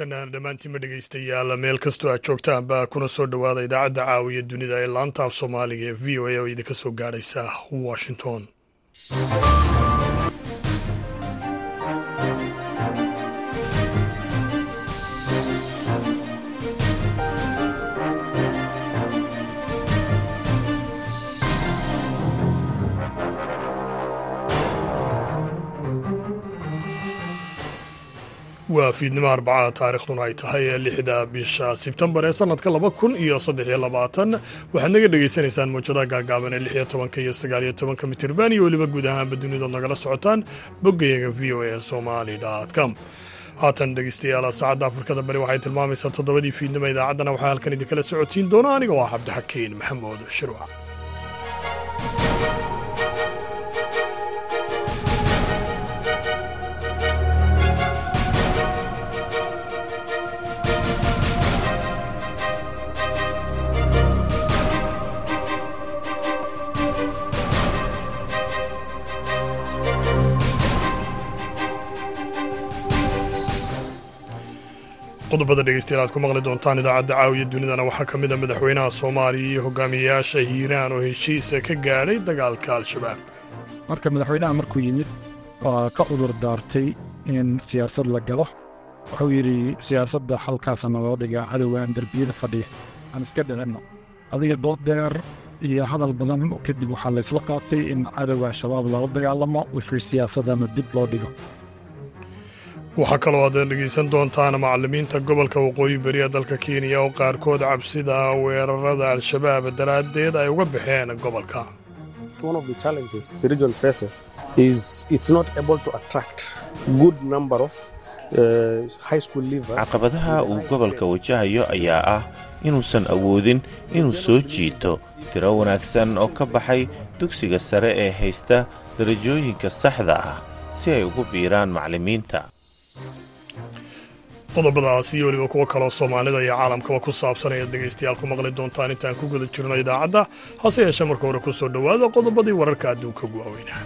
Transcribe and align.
wanaagsan 0.00 0.32
dhammaantiinma 0.32 0.78
dhegaystayaal 0.82 1.56
meel 1.64 1.78
kastoo 1.78 2.10
aad 2.12 2.22
joogtaanba 2.28 2.86
kuna 2.86 3.08
soo 3.08 3.26
dhowaada 3.26 3.62
idaacadda 3.68 4.04
caawiya 4.06 4.42
dunida 4.50 4.76
ee 4.84 4.86
laanta 4.96 5.24
af 5.24 5.32
soomaaliga 5.40 5.86
ee 5.90 5.96
v 6.04 6.18
o 6.18 6.26
a 6.28 6.38
oo 6.40 6.46
idinka 6.52 6.74
soo 6.74 6.92
gaadhaysa 7.00 7.42
washington 7.88 8.48
waa 28.76 28.92
fiidnimo 28.98 29.28
arbacada 29.34 29.70
taarikhduna 29.80 30.22
ay 30.26 30.34
tahay 30.42 30.64
lixda 30.84 31.16
bisha 31.34 31.68
sebtembar 31.82 32.22
ee 32.28 32.32
sanadka 32.40 32.68
laba 32.76 32.90
kun 32.98 33.12
iyo 33.24 33.36
saddex 33.46 33.66
iyo 33.70 33.78
labaatan. 33.84 34.30
Waxaad 34.74 34.92
naga 34.94 35.08
dhagaysanaysaan 35.12 35.70
mawjadaha 35.74 36.06
gaagaaban 36.12 36.52
ee 36.56 36.60
lix 36.64 36.72
iyo 36.78 36.84
tobanka 36.92 37.18
iyo 37.24 37.32
sagaal 37.40 37.62
iyo 37.66 37.72
tobanka 37.80 38.04
mitirban 38.12 38.50
iyo 38.54 38.62
weliba 38.66 38.86
guud 38.94 39.06
ahaanba 39.10 39.34
dunidood 39.42 39.72
nagala 39.76 39.96
socotaan. 40.04 40.40
Boggayaga 40.84 41.30
v 41.38 41.40
o 41.52 41.58
a 41.62 41.80
somali 41.90 42.36
com. 42.76 42.90
Haatan 43.62 43.90
dhegeystayaal 43.96 44.46
saacadda 44.60 44.84
afrikada 44.90 45.22
bari 45.28 45.38
waxay 45.44 45.58
tilmaamaysaa 45.64 46.10
toddobadii 46.16 46.52
fiidnimo 46.58 46.86
idaacaddana 46.92 47.30
waxaa 47.34 47.50
halkan 47.52 47.72
idinkala 47.76 48.02
socodsiin 48.10 48.46
doona 48.52 48.68
aniga 48.76 48.92
oo 48.98 49.04
ah 49.06 49.10
cabdixakiin 49.14 49.72
maxamuud 49.80 50.20
shirwac 50.36 50.70
qodobada 75.32 75.62
dhegeystayaal 75.66 76.02
aad 76.04 76.12
ku 76.14 76.20
maqli 76.24 76.40
doontaan 76.46 76.78
idaacadda 76.82 77.14
caawiya 77.18 77.46
dunidana 77.52 77.82
waxaa 77.88 78.06
ka 78.10 78.16
mid 78.22 78.32
a 78.34 78.36
madaxweynaha 78.42 78.90
soomaaliya 79.00 79.48
iyo 79.52 79.60
hogaamiyayaasha 79.66 80.38
hiiraan 80.50 80.92
oo 80.96 81.00
heshiisa 81.08 81.56
ka 81.66 81.74
gaadhay 81.86 82.18
dagaalka 82.28 82.70
al-shabaab. 82.80 83.18
Marka 83.90 84.06
madaxweynaha 84.14 84.52
markuu 84.60 84.80
yimid 84.86 85.08
waa 85.64 85.90
ka 85.96 86.02
cudur 86.08 86.32
daartay 86.44 86.86
in 87.36 87.48
siyaasad 87.68 88.06
la 88.14 88.20
galo. 88.28 88.46
Wuxuu 89.10 89.30
yidhi 89.36 89.56
siyaasadda 89.86 90.34
xalkaasana 90.44 90.98
loo 91.06 91.16
dhigaa 91.22 91.44
cadowgaan 91.52 91.90
derbiyada 91.96 92.34
fadhiya. 92.40 92.66
Aan 93.14 93.22
iska 93.26 93.42
dhicinno 93.48 93.80
adiga 94.34 94.56
dood 94.64 94.80
dheer 94.88 95.14
iyo 95.68 95.84
hadal 95.92 96.12
badan 96.20 96.42
kadib 96.66 96.90
waxaa 96.94 97.12
laysla 97.16 97.40
qaatay 97.48 97.82
in 97.92 98.00
cadowga 98.16 98.46
al-shabaab 98.52 98.84
loola 98.92 99.08
dagaalamo 99.16 99.60
wixii 99.76 100.02
siyaasadana 100.08 100.66
dib 100.76 100.88
loo 100.96 101.06
dhigo 101.12 101.28
waxaa 103.00 103.18
kaloo 103.24 103.42
aad 103.46 103.56
dhegeysan 103.70 104.08
doontaan 104.12 104.54
macallimiinta 104.64 105.16
gobolka 105.28 105.58
waqooyi 105.66 105.96
beri 106.04 106.20
ee 106.24 106.28
dalka 106.34 106.56
kenya 106.64 106.98
oo 107.04 107.10
qaarkood 107.18 107.60
cabsida 107.70 108.16
weerarada 108.44 109.06
al-shabaab 109.16 109.64
daraaddeed 109.78 110.34
ay 110.42 110.48
uga 110.54 110.64
baxeen 110.74 111.08
gobolka. 111.24 111.62
Caqabadaha 119.12 120.42
uu 120.50 120.60
gobolka 120.70 121.04
wajahayo 121.06 121.62
ayaa 121.74 122.02
ah 122.16 122.22
inuusan 122.64 123.04
awoodin 123.14 123.60
inuu 123.98 124.12
soo 124.24 124.40
jiito 124.52 124.92
tiro 125.32 125.50
wanaagsan 125.58 126.16
oo 126.18 126.28
ka 126.36 126.44
baxay 126.46 126.88
dugsiga 127.18 127.58
sare 127.58 127.90
ee 128.04 128.10
haysta 128.20 128.56
darajooyinka 128.98 129.68
saxda 129.80 130.16
ah 130.30 130.36
si 130.78 130.90
ay 130.96 131.04
ugu 131.08 131.22
biiraan 131.32 131.68
macallimiinta 131.76 132.38
qodobadaas 134.54 135.08
iyo 135.14 135.24
weliba 135.26 135.48
kuwo 135.52 135.64
kaloo 135.72 135.90
soomaalida 135.98 136.38
iyo 136.44 136.54
caalamkaba 136.60 136.98
ku 137.04 137.10
saabsan 137.20 137.52
ayaad 137.56 137.70
dhegaystayaal 137.72 138.16
ku 138.20 138.26
maqli 138.30 138.50
doontaan 138.58 138.90
intaan 138.94 139.16
ku 139.20 139.24
guda 139.32 139.46
jirno 139.54 139.74
idaacadda 139.82 140.20
hase 140.62 140.80
yeeshee 140.86 141.08
marka 141.10 141.24
hore 141.28 141.40
ku 141.46 141.52
soo 141.58 141.68
dhowaada 141.74 142.06
qodobadii 142.16 142.56
wararka 142.60 142.86
adduunka 142.92 143.22
ugu 143.26 143.38
waaweynaa. 143.42 143.80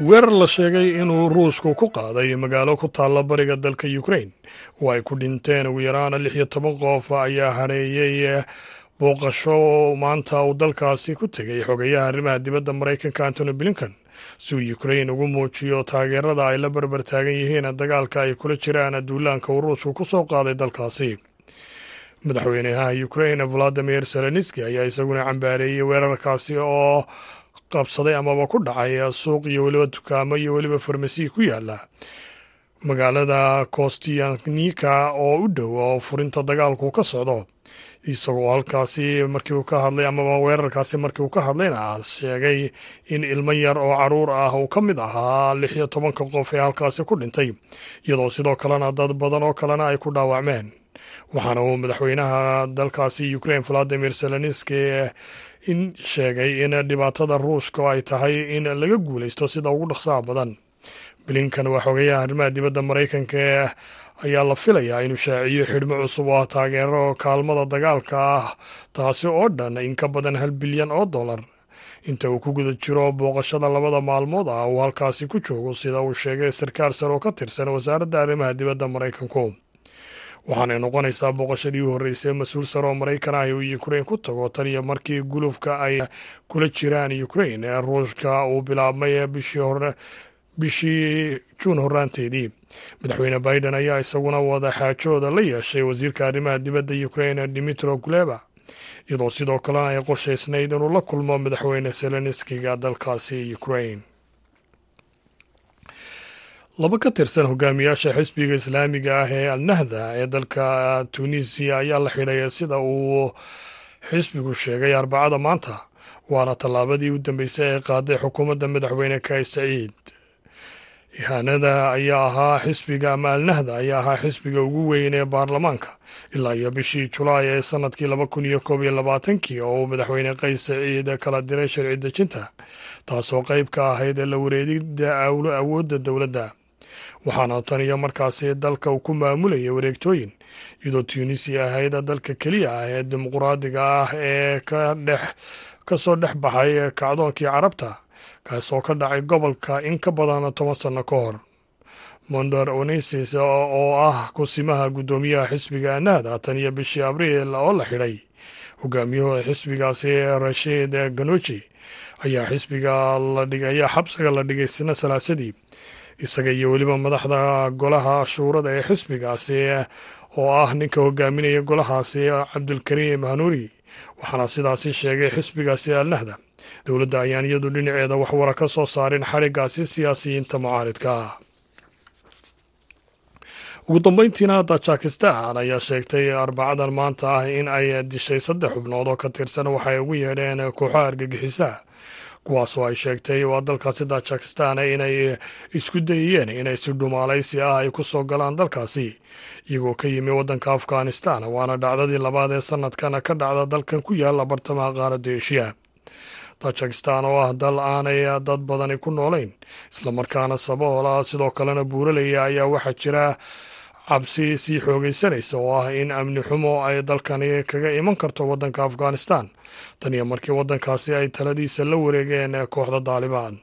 Weerar 0.00 0.32
la 0.32 0.46
sheegay 0.46 0.88
inuu 1.02 1.28
ruushku 1.28 1.74
ku 1.76 1.86
qaaday 1.96 2.34
magaalo 2.36 2.76
ku 2.80 2.88
taalla 2.88 3.22
bariga 3.22 3.56
dalka 3.56 3.86
ukrain 4.00 4.32
oo 4.80 4.90
ay 4.90 5.02
ku 5.06 5.14
dhinteen 5.20 5.66
ugu 5.70 5.80
yaraan 5.86 6.16
lix 6.24 6.34
iyo 6.34 6.46
toban 6.46 6.74
qof 6.80 7.12
ayaa 7.12 7.52
hadheeyey 7.58 8.42
booqasho 9.00 9.94
maanta 10.02 10.42
uu 10.46 10.54
dalkaasi 10.54 11.14
ku 11.18 11.26
tegay 11.28 11.62
xogayaha 11.66 12.06
arrimaha 12.10 12.38
dibadda 12.38 12.72
maraykanka 12.72 13.26
antony 13.26 13.52
blinkan 13.52 13.92
si 14.38 14.54
uu 14.54 14.72
ukrain 14.74 15.10
ugu 15.10 15.26
muujiyo 15.26 15.82
taageerada 15.90 16.46
ay 16.48 16.58
la 16.58 16.68
barbar 16.70 17.02
taagan 17.02 17.34
yihiin 17.34 17.66
dagaalka 17.80 18.20
ay 18.22 18.34
kula 18.34 18.56
jiraan 18.62 18.96
duulaanka 19.06 19.48
uu 19.52 19.60
ruushku 19.60 19.92
ku 19.94 20.04
soo 20.04 20.24
qaaday 20.30 20.54
dalkaasi. 20.54 21.18
Madaxweynaha 22.24 22.94
ukrain 23.06 23.42
valadimir 23.52 24.04
zelenski 24.06 24.62
ayaa 24.62 24.86
isaguna 24.86 25.24
cambaareeyey 25.26 25.82
weerarkaasi 25.82 26.54
oo 26.62 27.02
qabsaday 27.72 28.14
amaba 28.14 28.46
ku 28.46 28.58
dhacay 28.62 29.02
suuq 29.10 29.46
iyo 29.50 29.64
weliba 29.64 29.86
dukaamo 29.90 30.36
iyo 30.36 30.54
weliba 30.54 30.78
farmasi 30.78 31.26
ku 31.34 31.42
yaalla 31.42 31.80
magaalada 32.86 33.66
kostiyanika 33.70 35.10
oo 35.18 35.42
u 35.44 35.48
dhow 35.48 35.72
oo 35.78 35.98
furinta 36.00 36.42
dagaalku 36.46 36.90
ka 36.94 37.02
socdo 37.02 37.46
isagoo 38.04 38.50
halkaasi 38.50 39.22
markii 39.28 39.54
uu 39.54 39.64
ka 39.64 39.78
hadlay 39.84 40.06
amaba 40.06 40.38
weerarkaasi 40.42 40.96
markii 40.96 41.22
uu 41.22 41.28
ka 41.30 41.40
hadlayna 41.40 41.98
sheegay 42.02 42.70
in 43.06 43.24
ilmo 43.24 43.52
yar 43.52 43.78
oo 43.78 43.94
carruur 43.96 44.30
ah 44.30 44.50
uu 44.58 44.68
ka 44.68 44.80
mid 44.80 44.98
ahaa 44.98 45.54
lix 45.54 45.76
iyo 45.76 45.86
tobanka 45.86 46.24
qof 46.24 46.52
ee 46.54 46.58
halkaasi 46.60 47.04
ku 47.04 47.14
dhintay 47.16 47.52
iyadoo 48.06 48.30
sidoo 48.30 48.56
kalena 48.56 48.92
dad 48.92 49.12
badan 49.14 49.42
oo 49.42 49.54
kalena 49.54 49.86
ay 49.86 49.98
ku 50.02 50.10
dhaawacmeen. 50.10 50.72
Waxaana 51.34 51.62
uu 51.62 51.76
madaxweynaha 51.76 52.66
dalkaasi 52.66 53.36
ukrain 53.36 53.62
valadimir 53.62 54.12
zelenski 54.12 54.82
in 55.70 55.94
sheegay 55.96 56.64
in 56.64 56.74
dhibaatada 56.88 57.38
ruushka 57.38 57.90
ay 57.90 58.02
tahay 58.02 58.56
in 58.56 58.64
laga 58.80 58.96
guulaysto 58.98 59.46
sida 59.48 59.70
ugu 59.70 59.86
dhaqsaha 59.94 60.22
badan. 60.26 60.56
Blinkan 61.26 61.66
waa 61.70 61.80
xogayaha 61.86 62.22
arrimaha 62.26 62.50
dibadda 62.50 62.82
maraykanka 62.82 63.70
ayaa 64.24 64.44
la 64.50 64.54
filayaa 64.54 65.00
inuu 65.06 65.16
shaaciyo 65.26 65.64
xidhmo 65.70 65.96
cusub 66.02 66.28
oo 66.28 66.36
ah 66.42 66.46
taageero 66.46 67.14
kaalmada 67.22 67.64
dagaalka 67.72 68.16
ah 68.36 68.56
taasi 68.92 69.26
oo 69.26 69.48
dhan 69.48 69.76
in 69.86 69.94
ka 69.96 70.08
badan 70.08 70.36
hal 70.40 70.50
bilyan 70.50 70.90
oo 70.92 71.06
dollar. 71.06 71.40
Inta 72.10 72.30
uu 72.30 72.38
ku 72.42 72.50
guda 72.52 72.72
jiro 72.82 73.12
booqashada 73.12 73.68
labada 73.70 74.00
maalmood 74.00 74.48
ah 74.48 74.66
uu 74.66 74.78
halkaasi 74.82 75.26
ku 75.30 75.38
joogo 75.46 75.74
sida 75.74 76.00
uu 76.02 76.14
sheegay 76.14 76.50
sarkaal 76.52 76.92
sare 76.92 77.12
oo 77.14 77.18
ka 77.22 77.30
tirsan 77.32 77.68
wasaaradda 77.74 78.22
arrimaha 78.22 78.54
dibadda 78.58 78.86
maraykanku 78.94 79.54
waxaanay 80.48 80.78
noqonaysaa 80.82 81.30
booqashadii 81.38 81.82
u 81.86 81.90
horreysay 81.94 82.32
mas'uul 82.34 82.66
sare 82.72 82.86
oo 82.90 82.94
maraykan 82.94 83.34
ah 83.34 83.46
uu 83.54 83.62
ukrain 83.78 84.04
ku 84.04 84.16
tago 84.18 84.48
tan 84.54 84.66
iyo 84.66 84.82
markii 84.82 85.22
gulufka 85.22 85.78
ay 85.86 86.02
kula 86.50 86.66
jiraan 86.68 87.14
ukrain 87.22 87.62
ee 87.64 87.80
ruushka 87.86 88.46
uu 88.50 88.62
bilaabmay 88.66 89.14
bishii 90.58 91.38
juun 91.62 91.78
horaanteedii 91.84 92.50
madaxweyne 93.00 93.38
biden 93.46 93.74
ayaa 93.74 94.00
isaguna 94.04 94.38
wada 94.40 94.70
xaajooda 94.78 95.30
la 95.36 95.40
yeeshay 95.50 95.82
wasiirka 95.82 96.26
arrimaha 96.26 96.58
dibadda 96.58 96.94
ukrain 97.08 97.38
dimitro 97.54 97.98
kuleba 97.98 98.40
iyadoo 99.08 99.30
sidoo 99.30 99.58
kalena 99.58 99.88
ay 99.88 100.00
qorshaysnayd 100.08 100.72
inuu 100.72 100.88
la 100.96 101.00
kulmo 101.00 101.38
madaxweyne 101.38 101.90
zelenskiga 102.00 102.76
dalkaasi 102.76 103.54
ukrain 103.54 104.00
laba 106.78 106.98
ka 107.02 107.10
tirsan 107.16 107.46
hogaamiyaasha 107.50 108.10
xisbiga 108.16 108.54
islaamiga 108.60 109.12
ah 109.22 109.28
ee 109.38 109.48
alnahda 109.54 110.02
ee 110.20 110.26
dalka 110.34 110.64
tunisiya 111.14 111.74
ayaa 111.82 111.98
la 112.04 112.10
xidhay 112.16 112.50
sida 112.58 112.78
uu 112.78 113.30
xisbigu 114.10 114.52
sheegay 114.62 114.94
arbacada 115.00 115.38
maanta 115.46 115.74
waana 116.32 116.54
tallaabadii 116.62 117.10
u 117.10 117.18
dambeysay 117.26 117.68
ee 117.76 117.80
qaaday 117.88 118.16
xukuumadda 118.22 118.66
madaxweyne 118.74 119.18
kais 119.28 119.48
saciid 119.56 119.92
ihaanada 121.20 121.92
ayaa 121.92 122.26
ahaa 122.26 122.58
xisbiga 122.64 123.12
ama 123.12 123.32
alnahda 123.32 123.76
ayaa 123.76 123.98
ahaa 124.00 124.16
xisbiga 124.22 124.60
ugu 124.62 124.88
weyn 124.88 125.14
ee 125.14 125.24
baarlamaanka. 125.24 125.88
Ilaa 126.34 126.54
iyo 126.54 126.70
bishii 126.70 127.08
julaay 127.08 127.46
ee 127.46 127.62
sannadkii 127.62 128.06
laba 128.08 128.26
kun 128.26 128.44
iyo 128.46 128.60
koob 128.60 128.82
iyo 128.82 128.92
labaatankii 128.96 129.60
oo 129.60 129.74
uu 129.82 129.86
madaxweyne 129.86 130.34
qays 130.34 130.66
saciid 130.66 131.08
kala 131.18 131.42
diray 131.42 131.68
sharci 131.68 131.96
dejinta 131.96 132.48
taasoo 133.06 133.42
qayb 133.42 133.68
ka 133.70 133.92
ahayd 133.92 134.18
la 134.18 134.36
wareegidda 134.38 135.08
awoodda 135.60 135.98
dowladda. 135.98 136.52
Waxaana 137.26 137.62
tan 137.62 137.80
iyo 137.80 137.96
markaasi 137.96 138.54
dalka 138.54 138.90
uu 138.90 138.98
ku 139.04 139.14
maamulayay 139.14 139.70
wareegtooyin. 139.70 140.32
Iyadoo 140.84 141.02
tunisia 141.02 141.64
ahayd 141.68 141.92
dalka 142.08 142.34
keliya 142.34 142.70
ah 142.78 142.88
ee 142.88 143.02
dimuquraadiga 143.02 143.82
ah 144.02 144.10
ee 144.14 144.60
ka 144.60 144.94
dhex 144.94 145.20
ka 145.84 145.98
soo 145.98 146.16
dhex 146.16 146.34
baxay 146.36 146.90
kacdoonkii 146.90 147.46
carabta 147.52 147.96
kaasoo 148.46 148.80
ka 148.86 148.94
dhacay 148.94 149.22
gobolka 149.22 149.82
in 149.88 149.98
ka 149.98 150.10
badan 150.10 150.52
toban 150.52 150.74
sanno 150.74 151.02
ka 151.04 151.16
hor. 151.16 151.36
Mondor 152.28 152.68
onesis 152.70 153.34
oo 153.34 153.94
ah 154.08 154.30
kusimaha 154.34 154.90
guddoomiyaha 154.90 155.46
xisbiga 155.52 156.00
nahda 156.00 156.38
tan 156.38 156.58
iyo 156.58 156.70
bishii 156.70 157.02
abriil 157.02 157.54
oo 157.54 157.72
la 157.72 157.84
xidhay. 157.84 158.20
Hogaamiyahooda 158.82 159.42
xisbigaasi 159.48 160.12
rashiid 160.42 160.94
ganoji 161.16 161.62
ayaa 162.24 162.46
xisbiga 162.50 163.18
ladhigayaa 163.18 163.88
xabsiga 163.94 164.30
la 164.30 164.42
dhigay 164.42 164.66
sina 164.68 164.94
salaasadii 164.94 165.52
isaga 166.18 166.50
iyo 166.50 166.70
weliba 166.70 166.98
madaxda 166.98 167.70
golaha 167.70 168.26
shuurada 168.26 168.70
ee 168.78 168.82
xisbigaasi 168.88 169.58
oo 170.38 170.50
ah 170.62 170.70
ninka 170.74 171.00
hogaaminaya 171.00 171.62
golahaasi 171.62 172.22
cabdulkariim 172.52 173.22
hanuuri 173.30 173.70
waxaana 174.18 174.46
sidaasi 174.54 174.90
sheegay 175.00 175.30
xisbigaasi 175.30 175.94
alnahda 175.94 176.34
dowladda 176.86 177.18
ayaan 177.24 177.44
iyadu 177.48 177.68
dhinaceeda 177.74 178.16
waxwara 178.22 178.54
ka 178.54 178.68
soo 178.68 178.86
saarin 178.86 179.24
xadhigaasi 179.30 179.86
siyaasiyiinta 179.86 180.58
mucaaridka. 180.58 181.14
Ugu 183.88 184.00
dambeyntiina 184.04 184.64
tajikistan 184.64 185.56
ayaa 185.56 185.80
sheegtay 185.80 186.26
arbacadan 186.42 186.92
maanta 186.98 187.26
ah 187.38 187.46
in 187.58 187.68
ay 187.68 187.86
dishay 188.12 188.40
saddex 188.40 188.70
xubnood 188.74 189.08
oo 189.10 189.16
ka 189.16 189.28
tirsan 189.30 189.66
waxay 189.74 189.98
ugu 189.98 190.14
yeedheen 190.22 190.60
kooxaha 190.78 191.06
argagixisa 191.10 191.70
kuwaasoo 192.46 192.84
ay 192.88 192.94
sheegtay 193.02 193.42
waa 193.44 193.60
dalkaasi 193.66 194.06
tajikistan 194.06 194.78
inay 194.78 195.36
isku 195.74 195.98
dayayeen 196.00 196.48
inay 196.60 196.76
si 196.76 196.92
dhumaalaysi 196.94 197.58
ah 197.62 197.76
ay 197.82 197.90
ku 197.90 198.02
soo 198.04 198.22
galaan 198.24 198.56
dalkaasi 198.56 199.18
iyagoo 199.70 199.94
ka 200.00 200.06
yimi 200.08 200.30
waddanka 200.30 200.72
afghanistan 200.78 201.42
waana 201.54 201.74
dhacdadii 201.82 202.18
labaad 202.22 202.50
ee 202.52 202.60
sanadkan 202.70 203.18
ka 203.26 203.34
dhacda 203.34 203.66
dalkan 203.66 204.02
ku 204.06 204.14
yaalla 204.14 204.44
bartamaha 204.46 204.90
qaaradda 204.98 205.30
eshiya 205.40 205.66
tajikistan 206.62 207.24
oo 207.24 207.38
ah 207.46 207.52
dal 207.62 207.78
aanay 207.78 208.20
dad 208.48 208.60
badani 208.68 208.96
ku 209.02 209.10
noolayn. 209.10 209.50
Islamarkaana 209.92 210.56
saboola 210.66 211.24
sidoo 211.30 211.50
kalena 211.50 211.84
buuralaya 211.84 212.44
ayaa 212.48 212.66
waxaa 212.74 212.94
jira. 213.02 213.24
Cabsi 214.08 214.58
sii 214.58 214.80
xoogaysanaysa 214.84 215.56
oo 215.58 215.72
ah 215.80 215.88
in 216.00 216.10
amni 216.12 216.42
xumo 216.48 216.84
ay 216.86 217.02
dalkani 217.08 217.64
kaga 217.70 217.90
iman 218.00 218.16
karto 218.16 218.42
waddanka 218.50 218.84
afghanistan. 218.84 219.50
Tan 220.00 220.14
iyo 220.14 220.24
markii 220.24 220.52
waddankaasi 220.58 221.14
ay 221.14 221.28
taladiisa 221.28 221.84
la 221.90 221.96
wareegeen 221.96 222.52
kooxda 222.74 223.00
daalibaan 223.00 223.56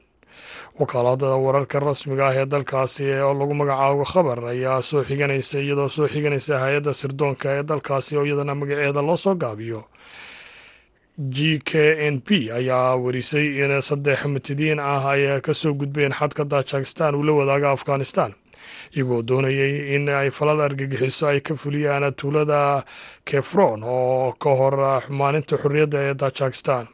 wakaalada 0.80 1.36
wararka 1.44 1.78
rasmiga 1.80 2.24
ah 2.28 2.34
ee 2.40 2.46
dalkaasi 2.52 3.04
oo 3.26 3.34
lagu 3.40 3.54
magacaabo 3.60 4.04
khabar 4.12 4.38
ayaa 4.52 4.80
soo 4.82 5.02
xiganaysa 5.08 5.58
iyadoo 5.60 5.88
soo 5.96 6.08
xiganaysa 6.12 6.54
hay'adda 6.62 6.92
sirdoonka 7.00 7.48
ee 7.58 7.62
dalkaasi 7.70 8.12
oo 8.16 8.24
iyadana 8.26 8.54
magaceeda 8.60 9.02
loo 9.08 9.16
soo 9.24 9.34
gaabiyo 9.42 9.80
g 11.20 11.60
k 11.64 11.72
n 12.08 12.20
p 12.24 12.48
ayaa 12.50 12.96
warisay 12.96 13.60
in 13.60 13.82
saddex 13.82 14.24
matidiin 14.24 14.80
ah 14.80 15.04
ay 15.12 15.40
ka 15.44 15.52
soo 15.54 15.74
gudbeen 15.74 16.12
xadka 16.16 16.44
tajikistan 16.48 17.14
uu 17.14 17.22
la 17.22 17.32
wadaaga 17.32 17.70
afghanistan 17.76 18.32
iyagoo 18.96 19.22
doonayay 19.22 19.94
in 19.96 20.08
ay 20.08 20.30
falal 20.30 20.60
argagixiso 20.64 21.28
ay 21.28 21.40
ka 21.44 21.54
fuliyaan 21.54 22.08
tuulada 22.16 22.84
kefron 23.28 23.84
oo 23.84 24.32
ka 24.40 24.50
hor 24.50 24.76
xumaaninta 25.04 25.60
xorriyadda 25.60 25.98
ee 26.08 26.14
tajikistan 26.14 26.88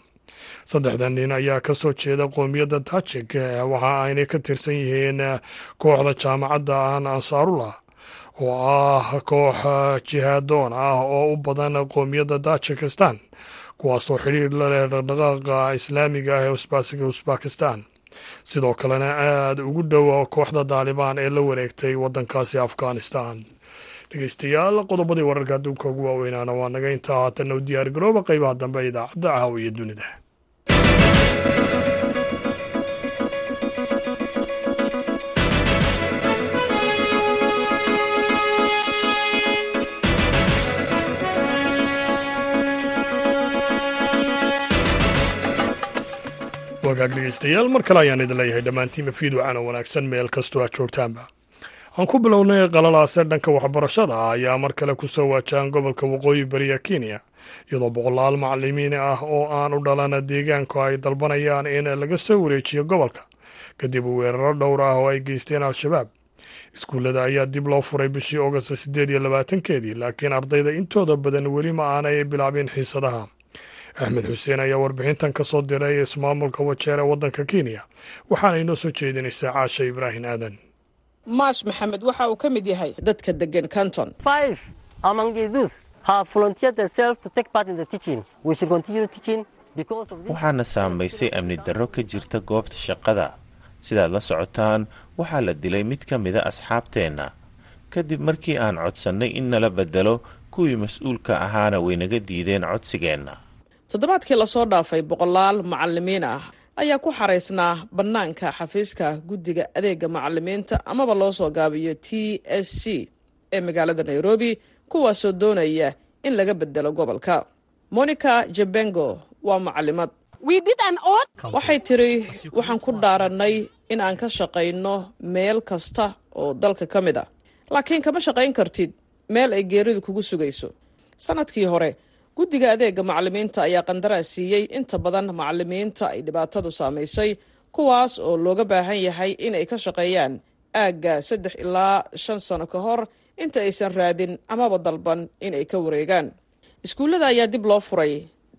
saddexdan 0.66 1.14
nin 1.14 1.32
ayaa 1.32 1.60
ka 1.62 1.74
soo 1.74 1.92
jeeda 1.94 2.26
qoomiyadda 2.26 2.80
tajik 2.82 3.30
waxa 3.70 4.02
aynay 4.10 4.26
ka 4.26 4.38
tirsan 4.42 4.74
yihiin 4.74 5.20
kooxda 5.78 6.12
jaamacadda 6.22 6.76
an 6.96 7.06
ansaarullah 7.06 7.74
oo 8.42 8.50
ah 8.58 9.06
koox 9.30 9.58
jihaadoon 10.08 10.72
ah 10.74 10.98
oo 11.06 11.32
u 11.32 11.36
badan 11.36 11.86
qoomiyadda 11.86 12.38
tajikistan 12.42 13.16
kuwaasoo 13.80 14.18
xidhiir 14.24 14.52
la 14.60 14.66
leh 14.72 14.84
dhaqdhaqaaqa 14.92 15.58
islaamiga 15.78 16.32
ah 16.38 16.44
ee 16.46 16.52
usbaasiga 16.58 17.04
usbakistan 17.12 17.78
sidoo 18.50 18.74
kalena 18.80 19.08
aada 19.28 19.62
ugu 19.68 19.82
dhowa 19.92 20.18
kooxda 20.34 20.62
daalibaan 20.72 21.18
ee 21.24 21.30
la 21.36 21.40
wareegtay 21.48 21.94
waddankaasi 22.02 22.56
afghanistan. 22.66 23.36
Dhegeystayaal 24.10 24.76
qodobadii 24.90 25.26
wararka 25.30 25.54
adduunka 25.58 25.86
ugu 25.92 26.02
waaweynaana 26.08 26.52
waa 26.60 26.68
naga 26.74 26.88
intaa 26.96 27.18
haatanna 27.22 27.54
u 27.58 27.60
diyaar 27.68 27.88
garooba 27.96 28.20
qeybaha 28.28 28.54
dambe 28.60 28.80
idaacadda 28.88 29.28
caawiya 29.36 29.70
dunida 29.78 30.06
wagaag 46.86 47.12
dhegeystayaal 47.14 47.68
mar 47.74 47.82
kale 47.82 48.00
ayaan 48.00 48.20
idin 48.24 48.36
leeyahay 48.38 48.62
dhammaantiinba 48.66 49.12
fiidwacana 49.12 49.60
wanaagsan 49.66 50.04
meel 50.12 50.28
kastoo 50.28 50.62
aad 50.62 50.72
joogtaanba. 50.78 51.22
Aan 51.98 52.06
ku 52.06 52.18
bilownay 52.18 52.68
qalalaase 52.68 53.24
dhanka 53.30 53.50
waxbarashada 53.56 54.14
ayaa 54.34 54.58
mar 54.58 54.72
kale 54.74 54.94
ku 54.94 55.08
soo 55.08 55.28
waajahan 55.32 55.70
gobolka 55.70 56.06
waqooyi 56.06 56.44
bariya 56.44 56.78
kenya 56.78 57.20
iyadoo 57.70 57.90
boqolaal 57.90 58.36
macalimiin 58.36 58.94
ah 58.94 59.18
oo 59.22 59.46
aan 59.50 59.74
u 59.74 59.80
dhalana 59.86 60.20
deegaanku 60.20 60.80
ay 60.80 60.96
dalbanayaan 60.98 61.66
in 61.66 61.84
laga 62.00 62.18
soo 62.18 62.42
wareejiyo 62.42 62.84
gobolka. 62.84 63.22
Kadib 63.78 64.04
weeraro 64.06 64.54
dhowr 64.54 64.80
ah 64.82 64.94
oo 65.00 65.08
ay 65.08 65.20
geysteen 65.20 65.62
al-shabaab. 65.62 66.08
Iskuullada 66.74 67.22
ayaa 67.24 67.46
dib 67.46 67.66
loo 67.68 67.80
furay 67.82 68.08
bishii 68.08 68.38
ogost 68.38 68.74
siddeed 68.76 69.10
iyo 69.10 69.18
labaatankeedii 69.20 69.94
laakiin 69.94 70.32
ardayda 70.32 70.70
intooda 70.72 71.16
badan 71.16 71.46
weli 71.46 71.72
ma 71.72 71.84
aanay 71.96 72.24
bilaabin 72.24 72.68
xiisadaha 72.68 73.26
axmed 74.02 74.24
xuseen 74.30 74.60
ayaa 74.60 74.78
warbixintan 74.82 75.32
ka 75.32 75.44
soo 75.44 75.62
diray 75.62 76.02
ismaamulka 76.02 76.60
wajeer 76.68 76.98
ee 77.00 77.08
waddanka 77.12 77.44
kenya. 77.44 77.82
Waxaana 78.30 78.58
inoo 78.62 78.76
soo 78.76 78.90
jeedinaysaa 78.98 79.52
caasha 79.52 79.84
ibraahim 79.84 80.24
aadan. 80.24 80.54
Maash 81.26 81.64
maxamed 81.64 82.02
waxa 82.08 82.28
uu 82.30 82.36
ka 82.36 82.50
mid 82.50 82.66
yahay 82.66 82.92
dadka 83.02 83.32
degan 83.32 83.68
canton. 83.68 84.10
Waxaana 90.28 90.64
saamaysay 90.64 91.28
amni 91.38 91.56
darro 91.66 91.86
ka 91.86 92.02
jirta 92.02 92.38
goobta 92.40 92.76
shaqada. 92.86 93.34
Sidaad 93.80 94.10
la 94.12 94.20
socotaan 94.20 94.86
waxaa 95.18 95.40
la 95.46 95.52
dilay 95.54 95.84
mid 95.84 96.04
ka 96.08 96.18
mida 96.18 96.40
asxaabteenna. 96.50 97.26
Kadib 97.90 98.20
markii 98.20 98.56
aan 98.58 98.76
codsannay 98.76 99.30
in 99.38 99.50
nala 99.50 99.70
beddelo 99.70 100.14
kuwii 100.50 100.76
mas'uulka 100.84 101.32
ahaana 101.46 101.80
waynaga 101.80 102.18
diideen 102.28 102.62
codsigeenna 102.70 103.34
toddobaadkii 103.90 104.36
la 104.40 104.46
soo 104.54 104.64
dhaafay 104.72 105.02
boqolaal 105.10 105.56
macalimiin 105.72 106.24
ah 106.24 106.42
ayaa 106.80 106.98
ku 107.04 107.10
xaraysnaa 107.18 107.74
bannaanka 107.96 108.46
xafiiska 108.58 109.06
guddiga 109.28 109.64
adeega 109.78 110.08
macalimiinta 110.16 110.74
amaba 110.92 111.14
loo 111.20 111.32
soo 111.38 111.50
gaabiyo 111.56 111.92
t 112.06 112.08
s 112.64 112.66
c 112.82 113.08
ee 113.54 113.60
magaalada 113.66 114.02
nairobi 114.10 114.50
kuwaasoo 114.90 115.32
doonaya 115.40 115.88
in 116.26 116.32
laga 116.38 116.54
bedelo 116.60 116.90
gobolka. 116.98 117.36
Monica 117.96 118.32
jebengo 118.56 119.06
waa 119.46 119.58
macalimad 119.66 120.10
waxay 121.54 121.78
tiri 121.86 122.10
waxaan 122.56 122.78
ku 122.84 122.90
dhaarannay 123.02 123.54
in 123.92 124.00
aan 124.00 124.16
ka 124.20 124.26
shaqayno 124.38 124.94
meel 125.34 125.58
kasta 125.68 126.06
oo 126.40 126.54
dalka 126.62 126.86
ka 126.92 127.00
mid 127.06 127.16
a 127.16 127.24
laakiin 127.74 128.02
kama 128.02 128.20
shaqayn 128.26 128.52
kartid 128.58 128.90
meel 129.34 129.50
ay 129.56 129.62
geeridu 129.70 130.00
kugu 130.06 130.22
sugayso. 130.30 130.68
Sannadkii 131.24 131.64
hore 131.72 131.90
guddiga 132.36 132.68
adeega 132.74 133.02
macalimiinta 133.10 133.58
ayaa 133.66 133.82
qandaraas 133.88 134.28
siiyey. 134.34 134.64
Inta 134.76 134.96
badan 135.04 135.26
macalimiinta 135.40 136.04
ay 136.14 136.20
dhibaatadu 136.26 136.70
saamaysay 136.78 137.30
kuwaas 137.74 138.12
oo 138.26 138.36
looga 138.44 138.64
baahan 138.70 138.98
yahay 139.06 139.32
inay 139.46 139.64
ka 139.70 139.76
shaqeeyaan 139.84 140.34
aagga 140.82 141.14
saddex 141.28 141.54
ilaa 141.64 141.96
shan 142.24 142.40
sano 142.46 142.66
ka 142.72 142.78
hor 142.84 143.00
inta 143.42 143.58
aysan 143.66 143.92
raadin 143.98 144.32
amaba 144.52 144.78
dalban 144.86 145.20
inay 145.46 145.64
ka 145.70 145.76
wareegaan. 145.84 146.26
Iskuullada 146.84 147.26
ayaa 147.32 147.46
dib 147.52 147.64
loo 147.70 147.80
furay 147.88 148.12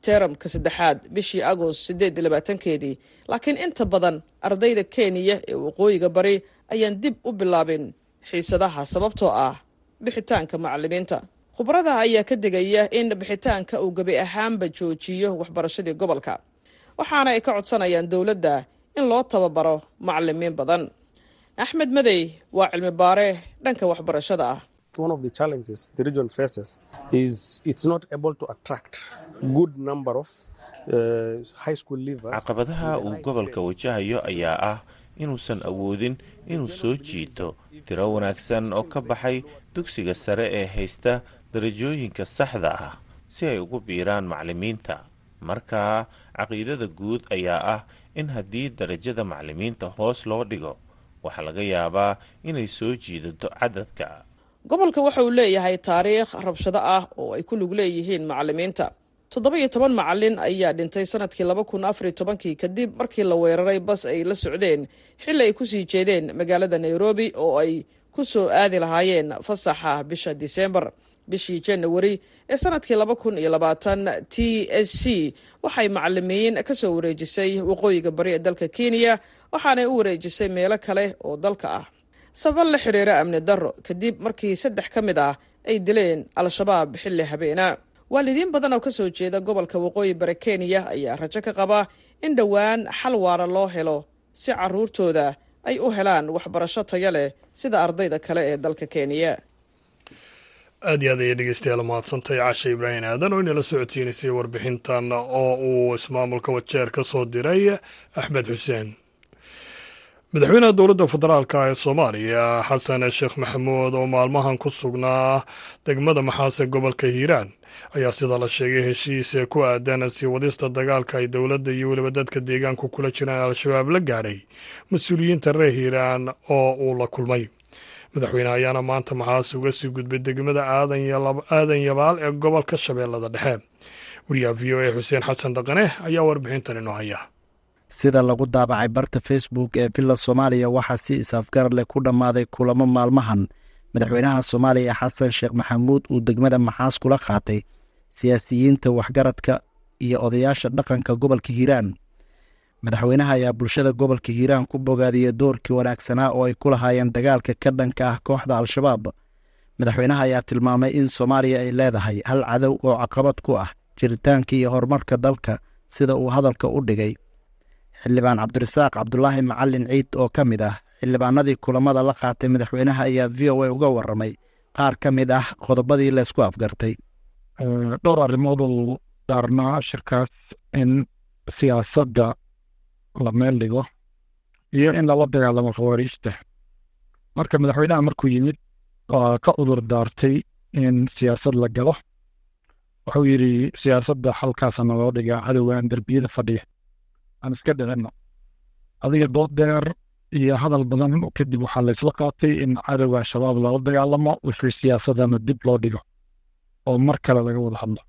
teeramka 0.03 0.47
saddexaad 0.53 0.97
bishii 1.15 1.43
agost 1.51 1.79
siddeed 1.87 2.15
labaatankeedii 2.25 2.95
laakiin 3.29 3.57
inta 3.65 3.83
badan 3.93 4.15
ardayda 4.47 4.83
kenya 4.95 5.35
ee 5.51 5.55
waqooyiga 5.65 6.09
bari 6.17 6.35
ayaan 6.73 6.95
dib 7.03 7.15
u 7.27 7.31
bilaabin 7.39 7.85
xiisadaha 8.29 8.81
sababtoo 8.93 9.31
ah 9.47 9.55
bixitaanka 10.03 10.55
macalimiinta 10.65 11.17
khubarada 11.57 11.91
ayaa 12.05 12.23
ka 12.29 12.35
digaya 12.43 12.83
in 12.99 13.09
bixitaanka 13.19 13.75
uu 13.83 13.91
gebi 13.97 14.13
ahaanba 14.25 14.65
joojiyo 14.77 15.29
waxbarashadii 15.41 15.95
gobolka. 16.01 16.33
Waxaana 16.99 17.29
ay 17.35 17.41
ka 17.41 17.51
codsanayaan 17.57 18.07
dowladda 18.11 18.65
in 18.97 19.05
loo 19.09 19.23
tababaro 19.23 19.75
macalimiin 20.07 20.53
badan. 20.59 20.83
Axmed 21.57 21.89
madey 21.97 22.21
waa 22.57 22.69
cilmi 22.71 22.91
baare 23.01 23.27
dhanka 23.63 23.85
waxbarashada. 23.91 24.45
Ah 24.53 24.61
caqabadaha 32.37 32.97
uu 33.05 33.15
gobolka 33.25 33.61
wajahayo 33.61 34.19
ayaa 34.29 34.57
ah 34.71 34.77
inuusan 35.17 35.59
awoodin 35.69 36.15
inuu 36.47 36.67
soo 36.79 36.95
jiito 36.97 37.55
tiro 37.85 38.13
wanaagsan 38.13 38.73
oo 38.73 38.83
ka 38.83 39.01
baxay 39.01 39.43
dugsiga 39.73 40.13
sare 40.13 40.45
ee 40.59 40.65
haysta 40.75 41.21
darajooyinka 41.57 42.21
saxda 42.37 42.71
ah 42.87 42.93
si 43.33 43.45
ay 43.49 43.57
ugu 43.65 43.79
biiraan 43.87 44.25
macallimiinta 44.31 44.95
marka 45.49 46.05
caqiidada 46.37 46.85
guud 46.99 47.21
ayaa 47.35 47.61
ah 47.75 47.81
in 48.19 48.27
haddii 48.35 48.69
darajada 48.79 49.23
macallimiinta 49.31 49.85
hoos 49.97 50.19
loo 50.29 50.43
dhigo 50.51 50.73
waxaa 51.25 51.45
laga 51.49 51.63
yaabaa 51.73 52.11
inay 52.49 52.67
soo 52.77 52.93
jiidato 53.03 53.47
cadadka 53.59 54.07
gobolka 54.69 55.01
waxa 55.07 55.23
uu 55.25 55.33
leeyahay 55.39 55.77
taariikh 55.87 56.31
rabshado 56.47 56.77
ah 56.95 57.03
oo 57.21 57.33
ay 57.37 57.41
ku 57.49 57.55
lug 57.61 57.73
leeyihiin 57.79 58.23
macallimiinta 58.31 58.85
toddoba 59.33 59.57
iyo 59.59 59.67
toban 59.73 59.93
macallin 59.99 60.35
ayaa 60.47 60.73
dhintay 60.77 61.05
sannadkii 61.11 61.45
laba 61.49 61.63
kun 61.69 61.83
afariyo 61.89 62.13
tobankii 62.21 62.55
kadib 62.61 62.89
markii 62.99 63.25
la 63.31 63.35
weeraray 63.41 63.79
bas 63.89 64.05
ay 64.05 64.21
la 64.29 64.35
socdeen 64.43 64.81
xilli 65.23 65.43
ay 65.49 65.53
ku 65.57 65.65
sii 65.71 65.83
jeedeen 65.91 66.25
magaalada 66.39 66.77
nairobi 66.85 67.27
oo 67.35 67.57
ay 67.63 67.73
ku 68.13 68.21
soo 68.25 68.45
aadi 68.61 68.77
lahaayeen 68.83 69.29
fasaxa 69.47 70.03
bisha 70.09 70.31
disembar 70.43 70.85
bishii 71.29 71.59
janawari 71.65 72.13
ee 72.51 72.57
sannadkii 72.61 72.95
laba 73.01 73.15
kun 73.21 73.35
iyo 73.41 73.49
labaatan 73.55 74.01
t 74.33 74.67
s 74.69 74.89
c 75.01 75.33
waxay 75.63 75.87
macalimiin 75.95 76.55
ka 76.67 76.73
soo 76.81 76.91
wareejisay 76.97 77.51
waqooyiga 77.69 78.11
bari 78.17 78.31
ee 78.35 78.39
dalka 78.45 78.67
kenya 78.77 79.13
waxaanay 79.53 79.85
u 79.85 79.97
wareejisay 79.99 80.49
meelo 80.55 80.77
kale 80.85 81.05
oo 81.27 81.35
dalka 81.45 81.67
ah. 81.79 81.85
Sabab 82.41 82.67
la 82.73 82.77
xiriira 82.83 83.13
amni 83.21 83.39
darro 83.47 83.69
kadib 83.87 84.15
markii 84.25 84.55
saddex 84.63 84.87
ka 84.93 85.01
mid 85.07 85.17
ah 85.27 85.33
ay 85.69 85.77
dileen 85.87 86.19
al-shabaab 86.39 86.89
xilli 87.01 87.23
habeena. 87.31 87.67
Waalidiin 88.13 88.51
badan 88.53 88.73
oo 88.77 88.79
ka 88.85 88.91
soo 88.97 89.09
jeeda 89.17 89.39
gobolka 89.47 89.77
waqooyi 89.85 90.13
bari 90.21 90.35
kenya 90.43 90.81
ayaa 90.93 91.15
rajo 91.21 91.39
ka 91.45 91.51
qaba 91.59 91.79
in 92.25 92.35
dhowaan 92.37 92.81
xal 92.99 93.15
waara 93.23 93.47
loo 93.55 93.67
helo 93.75 93.97
si 94.41 94.51
caruurtooda 94.59 95.25
ay 95.69 95.75
u 95.79 95.87
helaan 95.95 96.25
waxbarasho 96.35 96.81
tayo 96.89 97.09
leh 97.15 97.27
sida 97.59 97.77
ardayda 97.85 98.17
kale 98.25 98.41
ee 98.51 98.57
dalka 98.63 98.85
kenya 98.93 99.31
aad 100.89 101.01
iyo 101.03 101.11
aad 101.13 101.21
ayay 101.21 101.35
dhegeystayaal 101.39 101.83
mahadsantahay. 101.89 102.39
Cashe 102.39 102.71
ibraahim 102.75 103.03
aadan 103.11 103.33
oo 103.33 103.41
inala 103.43 103.63
socodsiinaysay 103.69 104.31
warbixintan 104.37 105.11
oo 105.11 105.53
uu 105.69 105.95
ismaamulka 105.95 106.51
wajeer 106.55 106.89
ka 106.95 107.03
soo 107.03 107.25
diray 107.25 107.63
axmed 108.19 108.45
xuseen. 108.51 108.87
Madaxweynaha 110.33 110.73
dowladda 110.77 111.05
federaalka 111.13 111.57
ee 111.71 111.75
soomaaliya 111.83 112.43
xasan 112.69 113.03
sheekh 113.17 113.35
maxamuud 113.41 113.93
oo 113.99 114.07
maalmahan 114.13 114.57
ku 114.57 114.69
sugnaa 114.69 115.43
degmada 115.85 116.21
maxaase 116.21 116.63
gobolka 116.73 117.07
hiiraan 117.07 117.49
ayaa 117.95 118.11
sida 118.17 118.37
la 118.39 118.47
sheegay 118.55 118.83
heshiis 118.87 119.29
ee 119.39 119.45
ku 119.51 119.63
aadan 119.63 120.09
sii 120.09 120.27
wadista 120.33 120.69
dagaalka 120.77 121.17
ay 121.19 121.27
dowladda 121.27 121.71
iyo 121.71 121.89
weliba 121.89 122.11
dadka 122.11 122.39
deegaanku 122.47 122.85
kula 122.93 123.09
jiraan 123.15 123.43
al-shabaab 123.47 123.87
la 123.95 123.99
gaadhay 124.09 124.37
mas'uuliyiinta 124.91 125.51
reer 125.59 125.73
hiiraan 125.79 126.23
oo 126.49 126.71
uu 126.85 126.93
la 126.99 127.07
kulmay 127.07 127.43
madaxweyne 128.13 128.49
ayaana 128.57 128.81
maanta 128.89 129.13
maxaas 129.19 129.49
uga 129.57 129.71
sii 129.77 129.89
gudbay 129.95 130.19
degmada 130.25 130.63
aadan 130.65 131.81
yabaal 131.87 132.15
ee 132.25 132.31
gobolka 132.43 132.75
shabeellada 132.85 133.29
dhexe. 133.35 133.55
Wariyaha 134.29 134.53
v 134.59 134.73
o 134.73 134.77
a 134.79 134.89
xuseen 134.95 135.23
xasan 135.27 135.51
dhaqane 135.55 135.85
ayaa 136.07 136.23
warbixintan 136.27 136.77
inoo 136.81 136.93
haya. 136.99 137.19
Sida 137.97 138.21
lagu 138.29 138.45
daabacay 138.55 138.87
barta 138.95 139.19
facebook 139.29 139.71
ee 139.81 139.87
villa 139.95 140.15
soomaaliya 140.25 140.67
waxaa 140.77 140.97
si 141.05 141.13
is-afgarad 141.23 141.73
leh 141.77 141.85
ku 141.91 141.97
dhammaaday 142.05 142.45
kulamo 142.55 142.85
maalmahan. 142.95 143.41
Madaxweynaha 143.93 144.39
soomaaliya 144.49 144.93
xasan 144.99 145.31
sheekh 145.37 145.53
maxamuud 145.59 146.03
uu 146.13 146.19
degmada 146.27 146.57
maxaas 146.67 146.95
kula 147.01 147.17
qaatay 147.27 147.59
siyaasiyiinta 148.17 148.87
waxgaradka 148.97 149.53
iyo 150.05 150.17
odayaasha 150.25 150.67
dhaqanka 150.77 151.11
gobolka 151.21 151.49
hiiraan 151.57 151.87
madaxweynaha 152.91 153.33
ayaa 153.35 153.53
bulshada 153.59 153.91
gobolka 153.91 154.31
hiiraan 154.31 154.65
ku 154.71 154.77
bogaadiyey 154.79 155.31
doorkii 155.39 155.75
wanaagsanaa 155.75 156.31
oo 156.31 156.43
ay 156.47 156.53
ku 156.61 156.69
lahaayeen 156.71 157.11
dagaalka 157.15 157.53
ka 157.63 157.69
dhanka 157.77 158.03
ah 158.11 158.17
kooxda 158.27 158.57
al-shabaab. 158.63 159.03
Madaxweynaha 159.79 160.21
ayaa 160.27 160.41
tilmaamay 160.47 160.91
in 160.99 161.07
soomaaliya 161.17 161.59
ay 161.67 161.71
leedahay 161.79 162.17
hal 162.29 162.41
cadow 162.47 162.73
oo 162.87 162.95
caqabad 163.03 163.37
ku 163.45 163.51
ah 163.63 163.69
jiritaanka 163.99 164.55
iyo 164.55 164.69
horumarka 164.71 165.17
dalka 165.17 165.59
sida 165.95 166.15
uu 166.15 166.29
hadalka 166.35 166.67
u 166.71 166.79
dhigay. 166.87 167.13
Xildhibaan 168.03 168.39
cabdirasaaq 168.39 168.91
cabdulaahi 168.95 169.41
macalin 169.51 169.85
ciid 169.91 170.09
oo 170.15 170.29
ka 170.35 170.45
mid 170.47 170.61
ah 170.61 170.75
xildhibaanadii 171.01 171.57
kulamada 171.59 172.01
la 172.07 172.13
qaatay 172.21 172.49
madaxweynaha 172.55 173.01
ayaa 173.09 173.27
v 173.27 173.49
o 173.51 173.63
a 173.63 173.71
uga 173.75 173.89
waramay 173.97 174.31
qaar 174.77 174.95
ka 175.03 175.11
mid 175.11 175.29
ah 175.39 175.43
qodobadii 175.65 176.11
laysku 176.15 176.39
afgartay. 176.47 176.93
Dhowr 178.03 178.19
arrimood 178.25 178.61
uu 178.61 178.95
daarnaa 179.29 179.81
shirkaas 179.89 180.29
in 180.81 181.03
siyaasadda 181.57 182.27
la 183.25 183.31
meel 183.39 183.55
dhigo. 183.61 183.83
Iyo 184.77 184.89
in 184.99 185.05
lala 185.09 185.25
dagaalamo 185.33 185.71
khawaariijta. 185.77 186.31
Marka 187.37 187.55
madaxweynaha 187.61 188.01
markuu 188.07 188.27
yimid 188.35 188.57
waa 189.13 189.37
ka 189.43 189.51
cudur 189.57 189.81
daartay 189.91 190.35
in 190.73 190.95
siyaasad 191.15 191.55
la 191.61 191.67
galo. 191.77 191.93
Wuxuu 193.05 193.25
yidhi 193.31 193.51
siyaasadda 193.81 194.29
xalkaasana 194.39 194.93
loo 194.99 195.11
dhigaa 195.15 195.41
cadowgan 195.45 195.85
derbiyada 195.91 196.27
fadhiya. 196.35 196.63
Aan 197.43 197.53
iska 197.55 197.71
dhicinno 197.77 198.09
adiga 199.05 199.27
dood 199.35 199.51
deer 199.59 199.85
iyo 200.39 200.55
hadal 200.61 200.83
badan 200.91 201.13
kadib 201.37 201.61
waxaa 201.65 201.83
laysla 201.87 202.11
qaatay 202.19 202.53
in 202.63 202.71
cadowga 202.85 203.19
shabaab 203.31 203.57
loola 203.63 203.79
dagaalamo 203.87 204.33
wixii 204.47 204.73
siyaasadana 204.79 205.37
dib 205.47 205.59
loo 205.67 205.77
dhigo. 205.83 205.99
Oo 206.87 206.97
mar 207.07 207.17
kale 207.25 207.41
laga 207.47 207.59
wada 207.65 207.77
hadlo. 207.83 208.01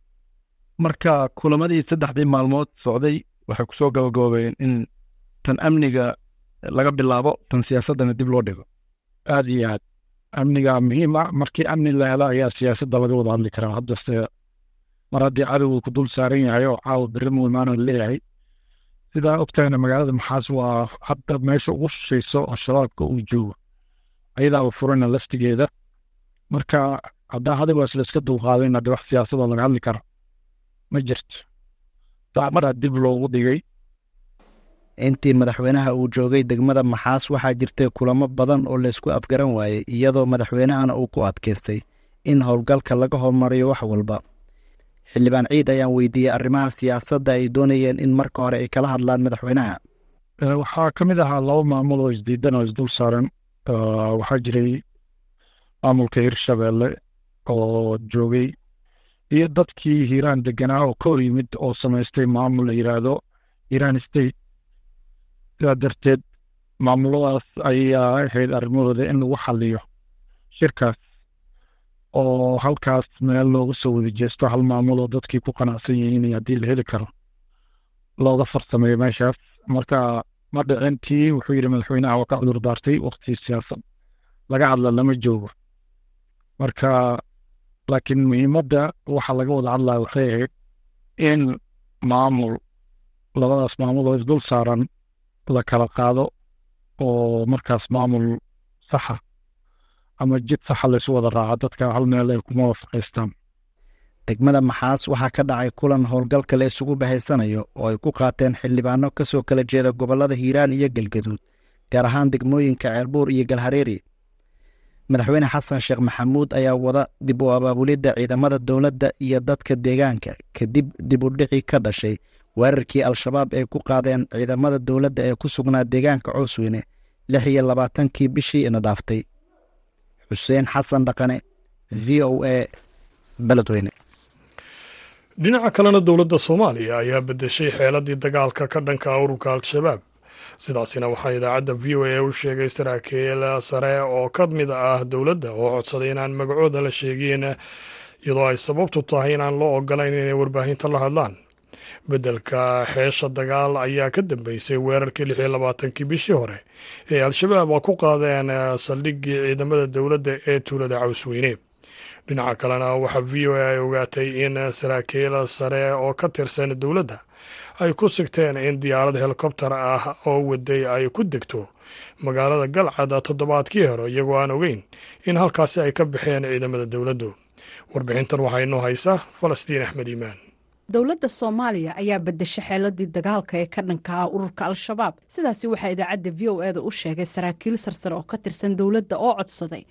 Marka 0.85 1.13
kulamadii 1.39 1.83
saddexdii 1.89 2.27
maalmood 2.35 2.69
socday 2.85 3.17
waxay 3.49 3.67
ku 3.69 3.75
soo 3.79 3.91
gabagaboobeen 3.95 4.55
in 4.65 4.73
tan 5.49 5.57
amniga 5.67 6.07
laga 6.77 6.91
bilaabo 6.99 7.33
tan 7.51 7.61
siyaasaddana 7.69 8.13
dib 8.19 8.29
loo 8.33 8.43
dhigo. 8.47 8.65
Aad 9.35 9.47
iyo 9.55 9.65
aad. 9.73 9.83
Amniga 10.41 10.73
muhiima 10.87 11.23
markii 11.41 11.67
amni 11.73 11.91
la 12.01 12.07
helo 12.13 12.25
ayaa 12.33 12.51
siyaasadda 12.59 12.97
laga 13.03 13.15
wada 13.21 13.31
hadli 13.35 13.51
karaa. 13.57 13.73
Haddase 13.79 14.15
mar 15.13 15.21
haddii 15.27 15.47
cadowgu 15.51 15.79
ku 15.85 15.91
dul 15.97 16.09
saaran 16.15 16.43
yahay 16.49 16.67
oo 16.73 16.79
caawa 16.85 17.07
berri 17.13 17.31
muimaano 17.37 17.73
leeyahay. 17.87 18.19
Sidaa 19.13 19.37
ogtahayna 19.45 19.79
magaalada 19.83 20.13
maxaas 20.19 20.47
waa 20.57 20.89
hadda 21.09 21.35
meesha 21.47 21.71
ugu 21.77 21.89
shishayso 21.95 22.41
oo 22.51 22.57
shabaabka 22.65 23.03
uu 23.13 23.21
joogo. 23.31 23.55
Ayadaa 24.39 24.63
u 24.69 24.71
furana 24.79 25.07
laftigeeda. 25.15 25.67
Marka 26.53 26.79
haddaa 27.35 27.57
hadigaas 27.61 27.93
layska 27.99 28.21
dulqaadayna 28.27 28.81
de 28.85 28.91
wax 28.95 29.03
siyaasada 29.09 29.45
laga 29.51 29.63
hadli 29.67 29.81
karo 29.87 30.01
ma 30.93 30.99
jirto. 31.09 31.39
Daamaraa 32.35 32.73
dib 32.83 32.95
loogu 33.05 33.27
dhigay 33.35 33.59
intii 35.07 35.35
madaxweynaha 35.41 35.91
uu 35.99 36.09
joogay 36.15 36.43
degmada 36.51 36.83
maxaas 36.93 37.25
waxaa 37.33 37.55
jirtay 37.61 37.89
kulamo 37.97 38.27
badan 38.39 38.63
oo 38.71 38.79
laysku 38.85 39.09
afgaran 39.19 39.51
waayey 39.57 39.83
iyadoo 39.95 40.27
madaxweynahana 40.33 40.93
uu 41.01 41.07
ku 41.15 41.21
adkaystay 41.29 41.81
in 42.31 42.39
howlgalka 42.47 42.95
laga 43.01 43.19
hormariyo 43.23 43.69
wax 43.73 43.83
walba. 43.93 44.17
Xildhibaan 45.13 45.47
ciid 45.51 45.69
ayaan 45.75 45.93
weydiiyey 45.97 46.33
arrimaha 46.37 46.71
siyaasadda 46.79 47.33
ay 47.37 47.45
doonayeen 47.55 47.99
in 48.05 48.13
marka 48.19 48.39
hore 48.43 48.57
ay 48.63 48.69
kala 48.75 48.89
hadlaan 48.95 49.23
madaxweynaha. 49.27 49.75
Waxaa 50.61 50.91
ka 50.97 51.03
mid 51.09 51.19
ahaa 51.25 51.41
laba 51.49 51.63
maamul 51.73 52.01
oo 52.05 52.11
isdiidan 52.17 52.55
oo 52.59 52.65
isdul 52.69 52.89
saaran. 52.99 53.27
Waxaa 54.21 54.39
jiray 54.45 54.83
maamulka 55.83 56.19
hirshabeelle 56.21 56.89
oo 57.53 57.99
joogay 58.13 58.49
iyo 59.35 59.47
dadkii 59.57 60.01
hiiraan 60.11 60.43
deganaa 60.47 60.83
oo 60.87 60.95
ka 61.01 61.07
hor 61.11 61.21
yimid 61.23 61.49
oo 61.65 61.73
samaystay 61.75 62.27
maamul 62.27 62.67
la 62.69 62.73
yidhaahdo 62.79 63.15
hiiraan 63.71 64.01
state 64.01 64.37
sidaa 65.59 65.75
darteed 65.83 66.21
maamuladaas 66.87 67.47
ayaa 67.71 68.09
ahayd 68.19 68.51
arrimahooda 68.59 69.05
in 69.11 69.19
lagu 69.23 69.37
xaliyo 69.45 69.81
shirkaas 70.59 70.99
oo 72.21 72.57
halkaas 72.65 73.07
meel 73.27 73.49
looga 73.55 73.75
soo 73.75 73.93
wada 73.97 74.11
jeesto. 74.19 74.45
Hal 74.53 74.63
maamul 74.71 74.99
oo 75.03 75.09
dadkii 75.15 75.41
ku 75.45 75.51
qanacsan 75.59 75.97
yihiin 76.01 76.35
haddii 76.37 76.59
la 76.61 76.67
heli 76.71 76.85
karo 76.91 77.07
looga 78.25 78.45
farsameeyo 78.53 78.97
meeshaas. 79.03 79.37
Marka 79.75 79.99
ma 80.55 80.61
dhicintii 80.69 81.33
wuxuu 81.35 81.55
yidhi 81.57 81.69
madaxweynaha 81.73 82.17
waa 82.21 82.31
ka 82.31 82.37
cudur 82.41 82.59
daartay 82.67 82.97
waqtii 83.07 83.37
siyaasad 83.45 83.81
laga 84.51 84.67
hadla 84.73 84.89
lama 84.99 85.15
joogo. 85.25 85.49
Marka 86.61 86.91
laakiin 87.91 88.21
muhiimadda 88.31 88.83
waxa 89.15 89.33
laga 89.39 89.53
wada 89.59 89.71
hadlaya 89.75 90.01
waxay 90.05 90.29
ahayd 90.35 90.51
in 91.31 91.41
maamul 92.11 92.55
labadaas 93.41 93.75
maamul 93.81 94.07
oo 94.09 94.17
isdul 94.21 94.41
saaran 94.51 94.83
la 95.55 95.63
kala 95.71 95.87
qaado 95.97 96.25
oo 97.07 97.47
markaas 97.53 97.85
maamul 97.95 98.27
saxa 98.91 99.17
ama 100.21 100.37
jid 100.49 100.61
saxa 100.69 100.87
laysu 100.93 101.11
wada 101.17 101.31
raaca 101.37 101.57
dadka 101.63 101.85
hal 101.95 102.07
meel 102.13 102.31
ay 102.35 102.41
kuma 102.47 102.65
waafaqaystaan. 102.71 103.31
Degmada 104.27 104.61
maxaas 104.69 105.03
waxaa 105.13 105.31
ka 105.37 105.43
dhacay 105.49 105.71
kulan 105.79 106.05
howlgalka 106.11 106.55
la 106.61 106.65
isugu 106.71 106.95
bahaysanayo 107.01 107.63
oo 107.81 107.87
ay 107.91 107.97
ku 108.03 108.11
qaateen 108.19 108.55
xildhibaano 108.61 109.07
ka 109.17 109.23
soo 109.31 109.43
kala 109.49 109.63
jeeda 109.71 109.91
gobollada 110.01 110.35
hiiraan 110.41 110.73
iyo 110.77 110.89
galgaduud 110.97 111.41
gaar 111.93 112.07
ahaan 112.09 112.29
degmooyinka 112.33 112.89
ceelbuur 112.95 113.27
iyo 113.35 113.45
galhareeri. 113.51 113.97
Madaxweyne 115.11 115.47
xasan 115.53 115.81
sheekh 115.87 116.01
maxamuud 116.07 116.51
ayaa 116.59 116.75
wada 116.85 117.03
dib 117.27 117.41
u 117.43 117.47
abaabulidda 117.57 118.11
ciidamada 118.19 118.59
dowladda 118.69 119.09
iyo 119.27 119.39
dadka 119.49 119.73
deegaanka 119.85 120.33
kadib 120.57 120.87
dib 121.09 121.23
u 121.25 121.29
dhici 121.39 121.59
ka 121.71 121.79
dhashay 121.85 122.17
weerarkii 122.61 123.03
al-shabaab 123.09 123.51
ay 123.59 123.65
ku 123.73 123.79
qaadeen 123.89 124.23
ciidamada 124.33 124.79
dowladda 124.89 125.23
ee 125.29 125.35
ku 125.43 125.47
sugnaa 125.55 125.85
deegaanka 125.93 126.31
coosweyne 126.37 126.81
lix 127.33 127.45
iyo 127.53 127.63
labaatankii 127.71 128.29
bishii 128.35 128.65
ina 128.69 128.81
dhaaftay. 128.87 129.21
Xuseen 130.31 130.67
xasan 130.73 131.03
dhaqane 131.09 131.37
v 132.05 132.23
o 132.29 132.45
a 132.45 132.67
beledweyne. 133.49 133.91
Dhinaca 135.43 135.71
kalena 135.77 136.01
dowladda 136.09 136.39
soomaaliya 136.47 136.95
ayaa 137.03 137.21
bedeshay 137.29 137.71
xeeladii 137.79 138.17
dagaalka 138.25 138.65
ka 138.73 138.81
dhanka 138.87 139.09
ururka 139.25 139.49
al-shabaab. 139.57 140.01
Sidaasina 140.63 141.07
waxaa 141.13 141.33
idaacadda 141.39 141.73
v 141.83 141.95
o 141.97 142.03
a 142.05 142.21
u 142.27 142.33
sheegay 142.41 142.69
saraakiil 142.77 143.43
sare 143.69 143.93
oo 144.03 144.29
ka 144.37 144.47
mid 144.59 144.71
ah 144.71 145.05
dowladda 145.13 145.51
oo 145.53 145.69
codsaday 145.75 146.11
inaan 146.13 146.33
magacooda 146.39 146.81
la 146.87 146.91
sheegin 147.01 147.45
iyadoo 148.25 148.47
ay 148.51 148.57
sababtu 148.67 149.03
tahay 149.11 149.33
inaan 149.37 149.55
loo 149.61 149.71
ogolayn 149.79 150.15
inay 150.15 150.33
warbaahinta 150.41 150.87
la 150.95 150.99
hadlaan 151.05 151.35
beddelka 152.09 152.87
xeesha 152.95 153.29
dagaal 153.29 153.77
ayaa 153.77 154.11
ka 154.11 154.23
dambeysay 154.23 154.77
weerarkii 154.87 155.25
lix 155.29 155.39
iyo 155.39 155.49
labaatankii 155.49 156.05
bishii 156.11 156.33
hore 156.41 156.59
ee 157.11 157.23
al-shabaab 157.23 157.71
ku 157.87 157.97
qaadeen 157.97 158.49
saldhiggii 158.87 159.39
ciidamada 159.47 159.87
dowladda 159.87 160.33
ee 160.47 160.61
tuulada 160.61 160.99
cawsweyne 161.01 161.57
dhinaca 162.29 162.55
kalena 162.61 162.89
waxaa 163.03 163.21
v 163.31 163.49
o 163.49 163.53
a 163.55 163.65
ay 163.71 163.79
ogaatay 163.79 164.29
in 164.45 164.55
saraakiil 164.73 165.47
sare 165.47 165.93
oo 165.93 166.15
ka 166.15 166.29
tirsan 166.29 166.75
dowladda 166.83 167.19
ay 167.81 167.93
ku 167.93 168.09
sigteen 168.09 168.57
in 168.57 168.81
diyaarad 168.83 169.17
helikobtar 169.23 169.73
ah 169.73 170.05
oo 170.27 170.41
waday 170.51 170.83
ay 170.95 171.09
ku 171.09 171.25
degto 171.25 171.69
magaalada 172.21 172.67
galcad 172.77 173.13
toddobaadkii 173.27 173.87
hore 173.91 174.05
iyagoo 174.13 174.37
aan 174.41 174.51
ogeyn 174.51 174.83
in 175.29 175.37
halkaasi 175.37 175.81
ay 175.81 175.93
ka 175.93 176.05
baxeen 176.05 176.45
ciidamada 176.45 176.87
dowladdu. 176.87 177.35
Warbixintan 177.95 178.41
waxaa 178.45 178.61
inoo 178.67 178.81
haysa 178.85 179.13
falastiin 179.41 179.83
axmed 179.83 180.09
iimaan 180.09 180.37
dowladda 180.93 181.29
soomaaliya 181.29 181.93
ayaa 182.01 182.19
bedeshay 182.27 182.65
xeeladii 182.69 183.07
dagaalka 183.17 183.55
ee 183.63 183.67
ka 183.67 183.83
dhanka 183.83 184.13
ah 184.23 184.29
ururka 184.37 184.63
al-shabaab. 184.67 185.15
Sidaasi 185.35 185.67
waxaa 185.73 185.91
idaacadda 185.95 186.31
v 186.39 186.49
o 186.49 186.63
eda 186.69 186.81
u 186.81 186.91
sheegay 186.91 187.27
saraakiil 187.27 187.77
sarsare 187.77 188.15
oo 188.17 188.23
ka 188.23 188.37
tirsan 188.39 188.77
dowladda 188.77 189.17
oo 189.19 189.35
codsaday 189.39 189.85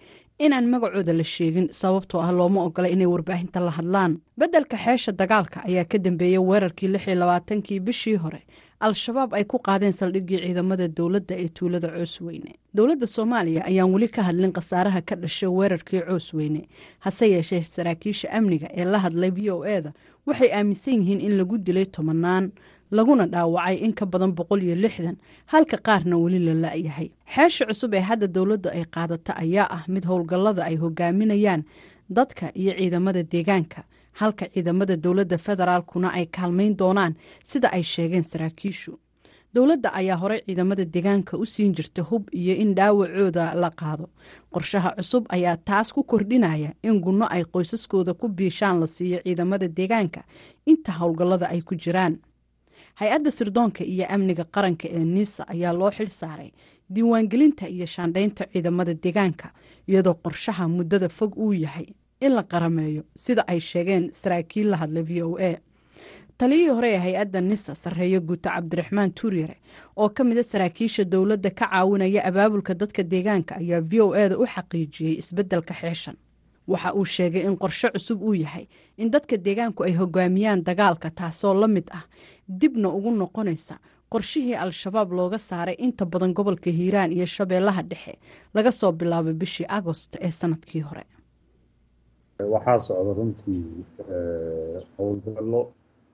inaan 0.45 0.65
magacooda 0.73 1.13
la 1.13 1.23
sheegin 1.23 1.67
sababtoo 1.81 2.21
ah 2.21 2.31
looma 2.31 2.63
ogola 2.65 2.87
inay 2.89 3.05
warbaahinta 3.13 3.59
la 3.61 3.71
hadlaan. 3.77 4.17
Beddelka 4.39 4.77
xeesha 4.77 5.11
dagaalka 5.11 5.61
ayaa 5.69 5.85
ka 5.85 5.97
dambeeyey 5.97 6.41
weerarkii 6.49 6.87
lix 6.93 7.05
iyo 7.07 7.15
labaatankii 7.21 7.79
bishii 7.79 8.15
hore 8.23 8.41
al-shabaab 8.79 9.33
ay 9.33 9.43
ku 9.49 9.57
qaadeen 9.59 9.91
saldhiggii 9.99 10.39
ciidamada 10.45 10.87
dowladda 10.87 11.35
ee 11.43 11.47
tuulada 11.49 11.87
coosweyne 11.89 12.51
dowladda 12.77 13.07
soomaaliya 13.07 13.65
ayaan 13.65 13.89
weli 13.93 14.07
ka 14.07 14.21
hadlin 14.27 14.53
khasaaraha 14.53 15.01
ka 15.01 15.15
dhashay 15.15 15.49
weerarkii 15.49 16.01
coosweyne 16.09 16.61
hase 16.99 17.25
yeeshee 17.31 17.61
saraakiisha 17.61 18.29
amniga 18.37 18.67
ee 18.77 18.85
la 18.85 18.99
hadlay 18.99 19.31
v 19.37 19.49
o 19.51 19.65
eda 19.65 19.93
waxay 20.27 20.49
aaminsan 20.53 20.93
yihiin 21.01 21.21
in 21.21 21.37
lagu 21.37 21.57
dilay 21.57 21.85
tobanaan 21.85 22.51
laguna 22.91 23.25
dhaawacay 23.27 23.75
in 23.85 23.93
ka 23.93 24.05
badan 24.05 24.31
boqol 24.37 24.61
iyo 24.63 24.75
lixdan 24.75 25.17
halka 25.45 25.77
qaarna 25.77 26.15
weli 26.17 26.39
la 26.39 26.53
la-yahay. 26.53 27.09
Xeesha 27.35 27.65
cusub 27.65 27.93
ee 27.93 27.99
hadda 28.09 28.27
dowladda 28.27 28.69
ay 28.77 28.85
qaadata 28.85 29.33
ayaa 29.43 29.67
ah 29.77 29.83
mid 29.87 30.05
howlgallada 30.05 30.61
ay 30.69 30.75
hogaaminayaan 30.77 31.63
dadka 32.09 32.51
iyo 32.55 32.71
ciidamada 32.77 33.23
deegaanka 33.23 33.83
halka 34.19 34.45
ciidamada 34.53 34.95
dowladda 35.03 35.37
federaalkuna 35.37 36.09
ay 36.17 36.25
kaalmayn 36.25 36.73
doonaan 36.79 37.13
sida 37.43 37.67
ay 37.77 37.83
sheegeen 37.83 38.23
saraakiishu. 38.23 38.93
Dowladda 39.55 39.89
ayaa 39.99 40.17
horey 40.21 40.41
ciidamada 40.47 40.85
deegaanka 40.93 41.37
u 41.37 41.45
siin 41.45 41.73
jirta 41.77 42.01
hub 42.09 42.23
iyo 42.33 42.53
in 42.63 42.75
dhaawacooda 42.75 43.53
la 43.55 43.69
qaado. 43.79 44.05
Qorshaha 44.53 44.89
cusub 44.97 45.23
ayaa 45.29 45.57
taas 45.57 45.93
ku 45.93 46.03
kordhinaya 46.03 46.73
in 46.83 46.99
gunno 47.01 47.25
ay 47.29 47.43
qoysaskooda 47.53 48.13
ku 48.13 48.27
biishaan 48.29 48.79
la 48.79 48.87
siiyo 48.87 49.19
ciidamada 49.25 49.67
deegaanka. 49.67 50.21
Inta 50.65 50.91
howlgallada 50.99 51.47
ay 51.49 51.61
ku 51.61 51.75
jiraan. 51.75 52.19
Hay'adda 52.99 53.31
sirdoonka 53.31 53.83
iyo 53.83 54.05
amniga 54.09 54.43
qaranka 54.43 54.87
ee 54.91 55.05
niisa 55.05 55.43
ayaa 55.47 55.73
loo 55.73 55.91
xil 55.91 56.07
saaray. 56.09 56.51
Diiwaangelinta 56.93 57.67
iyo 57.69 57.85
shaandhaynta 57.85 58.45
ciidamada 58.53 58.93
deegaanka 58.93 59.47
iyadoo 59.87 60.13
qorshaha 60.25 60.67
muddada 60.67 61.09
fog 61.09 61.37
uu 61.37 61.53
yahay 61.53 61.85
in 62.21 62.31
la 62.35 62.43
qarameeyo 62.43 63.03
sida 63.15 63.43
ay 63.47 63.59
sheegeen 63.59 64.09
saraakiil 64.21 64.67
la 64.71 64.77
hadla 64.77 65.01
v 65.09 65.21
o 65.23 65.37
a. 65.39 65.51
Taliyihii 66.37 66.69
hore 66.75 66.89
ee 66.93 66.97
hay'adda 66.97 67.41
nisa 67.41 67.75
sarreeyo 67.75 68.21
guuta 68.21 68.49
cabdiraxmaan 68.55 69.11
tuuryare 69.13 69.57
oo 69.95 70.09
ka 70.09 70.23
mida 70.23 70.43
saraakiisha 70.43 71.03
dowladda 71.03 71.49
ka 71.49 71.65
caawinaya 71.71 72.21
abaabulka 72.29 72.73
dadka 72.73 73.03
deegaanka 73.03 73.55
ayaa 73.61 73.81
v 73.81 74.01
o 74.01 74.13
eda 74.15 74.37
u 74.37 74.45
xaqiijiyey 74.45 75.17
isbeddelka 75.21 75.73
xeeshan. 75.73 76.15
Waxa 76.67 76.93
uu 76.93 77.05
sheegay 77.05 77.41
in 77.47 77.57
qorshe 77.57 77.89
cusub 77.93 78.21
uu 78.21 78.33
yahay 78.33 78.67
in 78.97 79.09
dadka 79.11 79.37
deegaanku 79.37 79.83
ay 79.83 79.93
hogaamiyaan 79.97 80.61
dagaalka 80.63 81.09
taasoo 81.09 81.53
la 81.53 81.67
mid 81.67 81.87
ah 81.91 82.03
dibna 82.47 82.89
ugu 82.89 83.11
noqonaysa 83.11 83.79
qorshihii 84.13 84.55
al-shabaab 84.55 85.11
looga 85.17 85.37
saaray 85.37 85.75
inta 85.79 86.05
badan 86.05 86.33
gobolka 86.37 86.69
hiiraan 86.69 87.11
iyo 87.11 87.25
shabeellaha 87.25 87.81
dhexe 87.81 88.13
laga 88.53 88.71
soo 88.71 88.91
bilaabay 88.91 89.33
bishii 89.33 89.65
agost 89.69 90.15
ee 90.21 90.31
sannadkii 90.31 90.81
hore 90.81 91.03
waxaa 92.45 92.79
socda 92.79 93.13
runtii 93.17 93.63
howlgallo 94.97 95.61